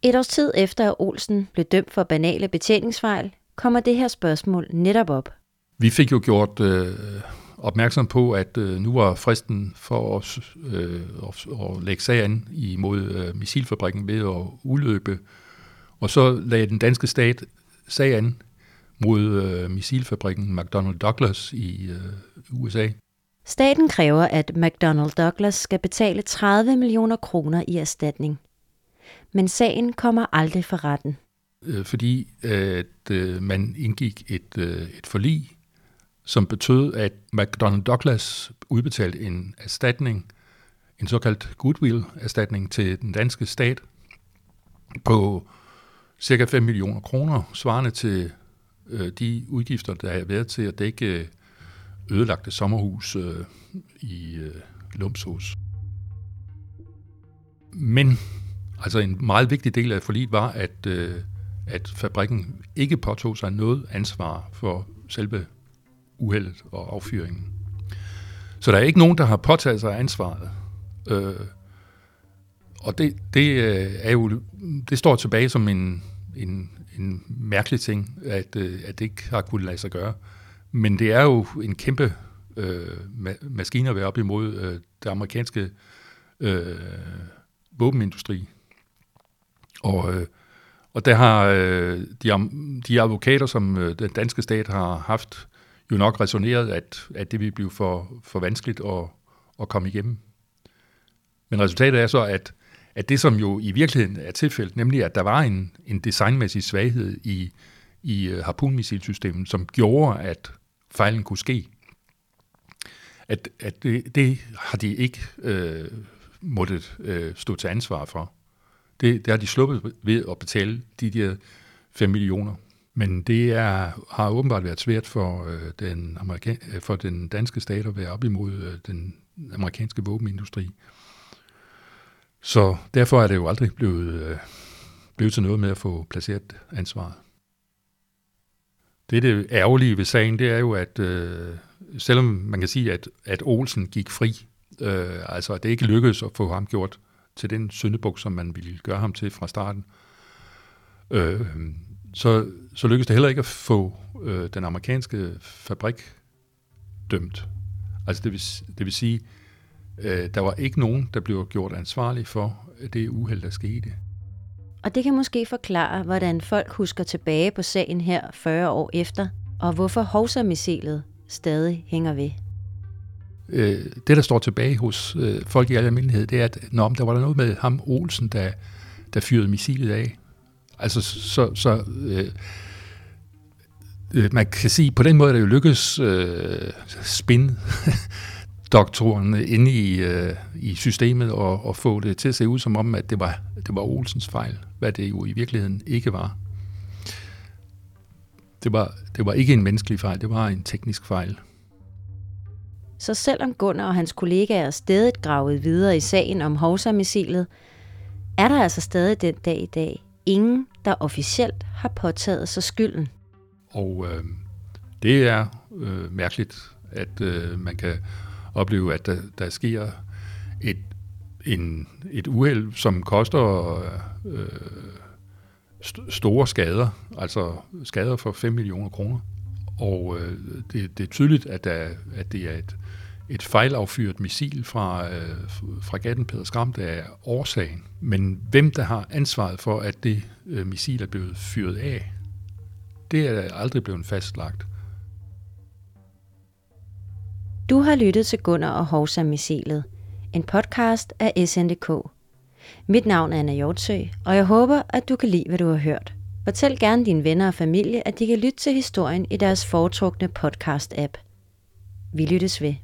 Et 0.02 0.16
års 0.16 0.28
tid 0.28 0.52
efter 0.54 0.88
at 0.88 0.94
Olsen 0.98 1.48
blev 1.52 1.64
dømt 1.64 1.90
for 1.92 2.02
banale 2.02 2.48
betjeningsfejl, 2.48 3.34
kommer 3.56 3.80
det 3.80 3.96
her 3.96 4.08
spørgsmål 4.08 4.66
netop 4.72 5.10
op. 5.10 5.32
Vi 5.78 5.90
fik 5.90 6.12
jo 6.12 6.20
gjort 6.24 6.60
øh, 6.60 6.94
opmærksom 7.64 8.06
på, 8.06 8.32
at 8.32 8.56
øh, 8.56 8.80
nu 8.80 8.92
var 8.92 9.14
fristen 9.14 9.72
for 9.76 10.16
os 10.16 10.40
øh, 10.66 11.02
at, 11.28 11.46
at 11.60 11.82
lægge 11.82 12.02
sag 12.02 12.24
an 12.24 12.48
imod 12.52 13.00
øh, 13.00 13.36
missilfabrikken 13.36 14.06
ved 14.06 14.18
at 14.18 14.46
udløbe. 14.62 15.18
Og 16.00 16.10
så 16.10 16.42
lagde 16.44 16.66
den 16.66 16.78
danske 16.78 17.06
stat 17.06 17.44
sag 17.88 18.14
an 18.14 18.42
mod 18.98 19.20
øh, 19.20 19.70
missilfabrikken 19.70 20.56
McDonnell 20.56 20.98
Douglas 20.98 21.52
i 21.52 21.90
øh, 21.90 22.62
USA. 22.62 22.88
Staten 23.44 23.88
kræver, 23.88 24.22
at 24.22 24.56
McDonnell 24.56 25.10
Douglas 25.10 25.54
skal 25.54 25.78
betale 25.78 26.22
30 26.22 26.76
millioner 26.76 27.16
kroner 27.16 27.64
i 27.68 27.76
erstatning. 27.76 28.38
Men 29.32 29.48
sagen 29.48 29.92
kommer 29.92 30.26
aldrig 30.32 30.64
for 30.64 30.84
retten. 30.84 31.16
Fordi 31.84 32.28
at 32.42 33.10
øh, 33.10 33.42
man 33.42 33.74
indgik 33.78 34.22
et, 34.28 34.58
øh, 34.58 34.88
et 34.98 35.06
forlig 35.06 35.53
som 36.24 36.46
betød, 36.46 36.94
at 36.94 37.12
McDonnell 37.32 37.82
Douglas 37.82 38.52
udbetalte 38.68 39.20
en 39.20 39.54
erstatning, 39.58 40.32
en 41.00 41.06
såkaldt 41.06 41.54
goodwill-erstatning 41.58 42.72
til 42.72 43.00
den 43.00 43.12
danske 43.12 43.46
stat 43.46 43.80
på 45.04 45.48
cirka 46.20 46.44
5 46.44 46.62
millioner 46.62 47.00
kroner, 47.00 47.42
svarende 47.52 47.90
til 47.90 48.32
øh, 48.86 49.08
de 49.08 49.44
udgifter, 49.48 49.94
der 49.94 50.12
har 50.12 50.24
været 50.24 50.46
til 50.46 50.62
at 50.62 50.78
dække 50.78 51.20
øh, 51.20 51.26
ødelagte 52.10 52.50
sommerhus 52.50 53.16
øh, 53.16 53.44
i 54.00 54.34
øh, 54.36 54.54
Lumshus. 54.94 55.56
Men 57.72 58.18
altså 58.78 58.98
en 58.98 59.26
meget 59.26 59.50
vigtig 59.50 59.74
del 59.74 59.92
af 59.92 60.02
forliget 60.02 60.32
var, 60.32 60.48
at, 60.48 60.86
øh, 60.86 61.14
at 61.66 61.92
fabrikken 61.96 62.64
ikke 62.76 62.96
påtog 62.96 63.36
sig 63.38 63.50
noget 63.50 63.86
ansvar 63.90 64.48
for 64.52 64.86
selve 65.08 65.46
uheldet 66.18 66.64
og 66.72 66.94
affyringen. 66.94 67.52
Så 68.60 68.72
der 68.72 68.78
er 68.78 68.82
ikke 68.82 68.98
nogen, 68.98 69.18
der 69.18 69.24
har 69.24 69.36
påtaget 69.36 69.80
sig 69.80 69.98
ansvaret. 69.98 70.50
Øh, 71.10 71.46
og 72.80 72.98
det, 72.98 73.16
det, 73.34 73.50
øh, 73.50 73.90
er 73.98 74.12
jo, 74.12 74.40
det 74.88 74.98
står 74.98 75.16
tilbage 75.16 75.48
som 75.48 75.68
en, 75.68 76.04
en, 76.36 76.70
en 76.98 77.22
mærkelig 77.28 77.80
ting, 77.80 78.18
at, 78.24 78.56
øh, 78.56 78.80
at 78.86 78.98
det 78.98 79.04
ikke 79.04 79.30
har 79.30 79.40
kunnet 79.40 79.64
lade 79.64 79.78
sig 79.78 79.90
gøre. 79.90 80.14
Men 80.72 80.98
det 80.98 81.12
er 81.12 81.22
jo 81.22 81.46
en 81.62 81.74
kæmpe 81.74 82.12
øh, 82.56 82.98
ma- 83.26 83.48
maskine 83.48 83.88
at 83.88 83.96
være 83.96 84.06
op 84.06 84.18
imod 84.18 84.54
øh, 84.54 84.80
det 85.02 85.10
amerikanske 85.10 85.70
øh, 86.40 86.76
våbenindustri. 87.72 88.48
Og, 89.82 90.14
øh, 90.14 90.26
og 90.94 91.04
der 91.04 91.14
har 91.14 91.44
øh, 91.44 92.00
de, 92.22 92.50
de 92.88 93.02
advokater, 93.02 93.46
som 93.46 93.78
øh, 93.78 93.98
den 93.98 94.10
danske 94.10 94.42
stat 94.42 94.68
har 94.68 94.96
haft 94.96 95.48
jo 95.92 95.96
nok 95.96 96.20
resoneret, 96.20 96.70
at, 96.70 97.08
at 97.14 97.32
det 97.32 97.40
ville 97.40 97.52
blive 97.52 97.70
for, 97.70 98.12
for 98.22 98.40
vanskeligt 98.40 98.80
at, 98.80 99.04
at 99.60 99.68
komme 99.68 99.88
igennem. 99.88 100.18
Men 101.48 101.60
resultatet 101.60 102.00
er 102.00 102.06
så, 102.06 102.24
at, 102.24 102.52
at 102.94 103.08
det 103.08 103.20
som 103.20 103.34
jo 103.34 103.60
i 103.62 103.72
virkeligheden 103.72 104.16
er 104.20 104.30
tilfældet, 104.30 104.76
nemlig 104.76 105.04
at 105.04 105.14
der 105.14 105.20
var 105.20 105.40
en, 105.40 105.76
en 105.86 105.98
designmæssig 105.98 106.64
svaghed 106.64 107.16
i, 107.24 107.52
i 108.02 108.28
øh, 108.28 108.44
harpunmissilsystemet, 108.44 109.48
som 109.48 109.66
gjorde, 109.66 110.20
at 110.20 110.52
fejlen 110.90 111.22
kunne 111.22 111.38
ske, 111.38 111.68
at, 113.28 113.48
at 113.60 113.82
det, 113.82 114.14
det 114.14 114.38
har 114.58 114.78
de 114.78 114.94
ikke 114.94 115.20
øh, 115.38 115.88
måttet 116.40 116.96
øh, 116.98 117.32
stå 117.36 117.56
til 117.56 117.68
ansvar 117.68 118.04
for. 118.04 118.32
Det, 119.00 119.24
det 119.24 119.30
har 119.30 119.38
de 119.38 119.46
sluppet 119.46 119.94
ved 120.02 120.24
at 120.30 120.38
betale 120.38 120.82
de 121.00 121.10
der 121.10 121.36
5 121.92 122.10
millioner. 122.10 122.54
Men 122.94 123.22
det 123.22 123.52
er, 123.52 123.92
har 124.10 124.30
åbenbart 124.30 124.64
været 124.64 124.80
svært 124.80 125.06
for, 125.06 125.44
øh, 125.44 125.72
den 125.78 126.18
amerika- 126.20 126.74
øh, 126.74 126.80
for 126.80 126.96
den 126.96 127.28
danske 127.28 127.60
stat 127.60 127.86
at 127.86 127.96
være 127.96 128.12
op 128.12 128.24
imod 128.24 128.52
øh, 128.52 128.78
den 128.86 129.16
amerikanske 129.54 130.04
våbenindustri. 130.04 130.70
Så 132.40 132.76
derfor 132.94 133.22
er 133.22 133.26
det 133.26 133.34
jo 133.34 133.48
aldrig 133.48 133.74
blevet, 133.74 134.22
øh, 134.22 134.36
blevet 135.16 135.32
til 135.32 135.42
noget 135.42 135.60
med 135.60 135.70
at 135.70 135.78
få 135.78 136.06
placeret 136.10 136.56
ansvaret. 136.72 137.12
Det, 139.10 139.22
det 139.22 139.46
ærgerlige 139.50 139.96
ved 139.96 140.04
sagen, 140.04 140.38
det 140.38 140.50
er 140.50 140.58
jo, 140.58 140.72
at 140.72 140.98
øh, 140.98 141.56
selvom 141.98 142.24
man 142.24 142.60
kan 142.60 142.68
sige, 142.68 142.92
at, 142.92 143.08
at 143.24 143.42
Olsen 143.44 143.86
gik 143.86 144.10
fri, 144.10 144.46
øh, 144.80 145.22
altså 145.28 145.52
at 145.52 145.62
det 145.62 145.68
ikke 145.68 145.84
lykkedes 145.84 146.22
at 146.22 146.30
få 146.34 146.52
ham 146.52 146.66
gjort 146.66 146.98
til 147.36 147.50
den 147.50 147.70
syndebuk, 147.70 148.18
som 148.18 148.32
man 148.32 148.56
ville 148.56 148.78
gøre 148.78 148.98
ham 148.98 149.12
til 149.12 149.30
fra 149.30 149.48
starten, 149.48 149.84
øh, 151.10 151.40
så, 152.14 152.46
så 152.74 152.88
lykkedes 152.88 153.06
det 153.06 153.14
heller 153.14 153.28
ikke 153.28 153.38
at 153.38 153.46
få 153.46 153.92
øh, 154.22 154.48
den 154.54 154.64
amerikanske 154.64 155.32
fabrik 155.40 156.14
dømt. 157.10 157.48
Altså 158.06 158.22
det 158.22 158.32
vil, 158.32 158.40
det 158.78 158.86
vil 158.86 158.92
sige, 158.92 159.20
øh, 159.98 160.28
der 160.34 160.40
var 160.40 160.52
ikke 160.52 160.80
nogen, 160.80 161.10
der 161.14 161.20
blev 161.20 161.46
gjort 161.50 161.72
ansvarlig 161.72 162.26
for 162.26 162.58
det 162.92 163.08
uheld, 163.08 163.42
der 163.42 163.50
skete. 163.50 163.92
Og 164.82 164.94
det 164.94 165.04
kan 165.04 165.14
måske 165.14 165.46
forklare, 165.46 166.02
hvordan 166.02 166.40
folk 166.40 166.72
husker 166.72 167.04
tilbage 167.04 167.50
på 167.50 167.62
sagen 167.62 168.00
her 168.00 168.20
40 168.32 168.70
år 168.70 168.90
efter, 168.92 169.28
og 169.60 169.72
hvorfor 169.72 170.02
Hovsa-missilet 170.02 171.02
stadig 171.28 171.84
hænger 171.86 172.12
ved. 172.12 172.30
Øh, 173.48 173.84
det, 174.06 174.16
der 174.16 174.22
står 174.22 174.38
tilbage 174.38 174.78
hos 174.78 175.16
øh, 175.16 175.42
folk 175.46 175.70
i 175.70 175.74
almindelighed, 175.74 176.26
det 176.26 176.40
er, 176.40 176.44
at 176.44 176.58
når 176.72 176.88
der 176.88 177.04
var 177.04 177.12
der 177.12 177.20
noget 177.20 177.36
med 177.36 177.56
ham 177.56 177.80
Olsen, 177.86 178.28
der, 178.28 178.52
der 179.14 179.20
fyrede 179.20 179.48
missilet 179.48 179.90
af. 179.90 180.16
Altså, 180.78 181.00
så, 181.02 181.54
så 181.54 181.84
øh, 181.96 182.30
øh, 184.14 184.28
man 184.32 184.46
kan 184.46 184.70
sige, 184.70 184.90
på 184.90 185.02
den 185.02 185.16
måde 185.16 185.28
er 185.28 185.32
det 185.32 185.40
jo 185.40 185.46
lykkedes 185.46 185.98
øh, 185.98 186.72
spin 187.02 187.50
doktoren 188.72 189.34
inde 189.34 189.70
i, 189.70 189.96
øh, 189.96 190.34
i 190.56 190.74
systemet 190.74 191.32
og, 191.32 191.66
og 191.66 191.76
få 191.76 192.00
det 192.00 192.16
til 192.16 192.28
at 192.28 192.34
se 192.34 192.48
ud 192.48 192.58
som 192.58 192.76
om, 192.76 192.94
at 192.94 193.10
det 193.10 193.20
var, 193.20 193.40
det 193.56 193.74
var 193.74 193.82
Olsens 193.82 194.28
fejl, 194.28 194.58
hvad 194.78 194.92
det 194.92 195.10
jo 195.10 195.24
i 195.24 195.32
virkeligheden 195.32 195.82
ikke 195.86 196.12
var. 196.12 196.36
Det 198.64 198.72
var, 198.72 198.94
det 199.16 199.26
var 199.26 199.32
ikke 199.32 199.52
en 199.52 199.62
menneskelig 199.62 200.00
fejl, 200.00 200.20
det 200.20 200.30
var 200.30 200.48
en 200.48 200.62
teknisk 200.62 201.04
fejl. 201.04 201.38
Så 202.98 203.14
selvom 203.14 203.54
Gunnar 203.54 203.86
og 203.86 203.94
hans 203.94 204.12
kollegaer 204.12 204.70
stadig 204.70 205.12
gravede 205.22 205.62
videre 205.62 205.96
i 205.96 206.00
sagen 206.00 206.42
om 206.42 206.56
Hovsa-missilet, 206.56 207.46
er 208.38 208.48
der 208.48 208.62
altså 208.62 208.80
stadig 208.80 209.20
den 209.20 209.34
dag 209.34 209.62
i 209.62 209.66
dag 209.66 210.03
ingen, 210.26 210.66
der 210.84 210.94
officielt 211.00 211.66
har 211.74 211.88
påtaget 211.88 212.48
sig 212.48 212.62
skylden. 212.62 213.08
Og 213.70 214.06
øh, 214.10 214.24
det 215.02 215.28
er 215.28 215.46
øh, 215.76 216.12
mærkeligt, 216.12 216.72
at 216.90 217.20
øh, 217.20 217.58
man 217.58 217.76
kan 217.76 217.94
opleve, 218.54 218.94
at 218.94 219.06
der, 219.06 219.16
der 219.38 219.50
sker 219.50 219.88
et, 220.60 220.78
en, 221.46 221.88
et 222.10 222.26
uheld, 222.26 222.72
som 222.72 223.02
koster 223.02 223.74
øh, 224.24 224.48
st- 225.84 226.10
store 226.10 226.46
skader, 226.46 226.88
altså 227.18 227.56
skader 227.84 228.16
for 228.16 228.32
5 228.32 228.52
millioner 228.52 228.88
kroner. 228.88 229.18
Og 229.80 230.18
øh, 230.20 230.32
det, 230.72 230.98
det 230.98 231.04
er 231.04 231.08
tydeligt, 231.10 231.46
at, 231.46 231.64
der, 231.64 231.88
at 232.14 232.32
det 232.32 232.44
er 232.54 232.58
et, 232.58 232.76
et 233.28 233.42
fejlaffyret 233.42 234.20
missil 234.20 234.64
fra 234.64 235.08
øh, 235.10 235.50
fregatten 235.82 236.24
Peder 236.24 236.44
Skram, 236.44 236.72
der 236.72 236.86
er 236.86 237.04
årsagen. 237.24 237.84
Men 238.00 238.40
hvem 238.50 238.70
der 238.70 238.82
har 238.82 239.06
ansvaret 239.10 239.60
for, 239.60 239.80
at 239.80 240.04
det 240.04 240.22
øh, 240.46 240.66
missil 240.66 241.02
er 241.02 241.06
blevet 241.06 241.36
fyret 241.36 241.76
af, 241.76 242.12
det 243.10 243.28
er 243.28 243.54
aldrig 243.54 243.84
blevet 243.84 244.06
fastlagt. 244.06 244.66
Du 247.70 247.80
har 247.80 247.94
lyttet 247.94 248.26
til 248.26 248.38
Gunnar 248.38 248.70
og 248.70 248.86
Hovsa-missilet, 248.86 249.84
en 250.32 250.42
podcast 250.42 251.12
af 251.18 251.48
SNDK. 251.48 251.90
Mit 252.86 253.06
navn 253.06 253.32
er 253.32 253.38
Anna 253.38 253.52
Hjortsø, 253.52 253.98
og 254.24 254.36
jeg 254.36 254.44
håber, 254.44 254.82
at 254.88 255.08
du 255.08 255.16
kan 255.16 255.28
lide, 255.28 255.44
hvad 255.48 255.58
du 255.58 255.68
har 255.68 255.76
hørt. 255.76 256.14
Fortæl 256.44 256.78
gerne 256.78 257.04
dine 257.04 257.24
venner 257.24 257.46
og 257.46 257.54
familie, 257.54 258.08
at 258.08 258.18
de 258.18 258.26
kan 258.26 258.38
lytte 258.38 258.58
til 258.58 258.72
historien 258.74 259.26
i 259.30 259.36
deres 259.36 259.66
foretrukne 259.66 260.28
podcast-app. 260.38 261.12
Vi 262.12 262.26
lyttes 262.26 262.62
ved. 262.62 262.74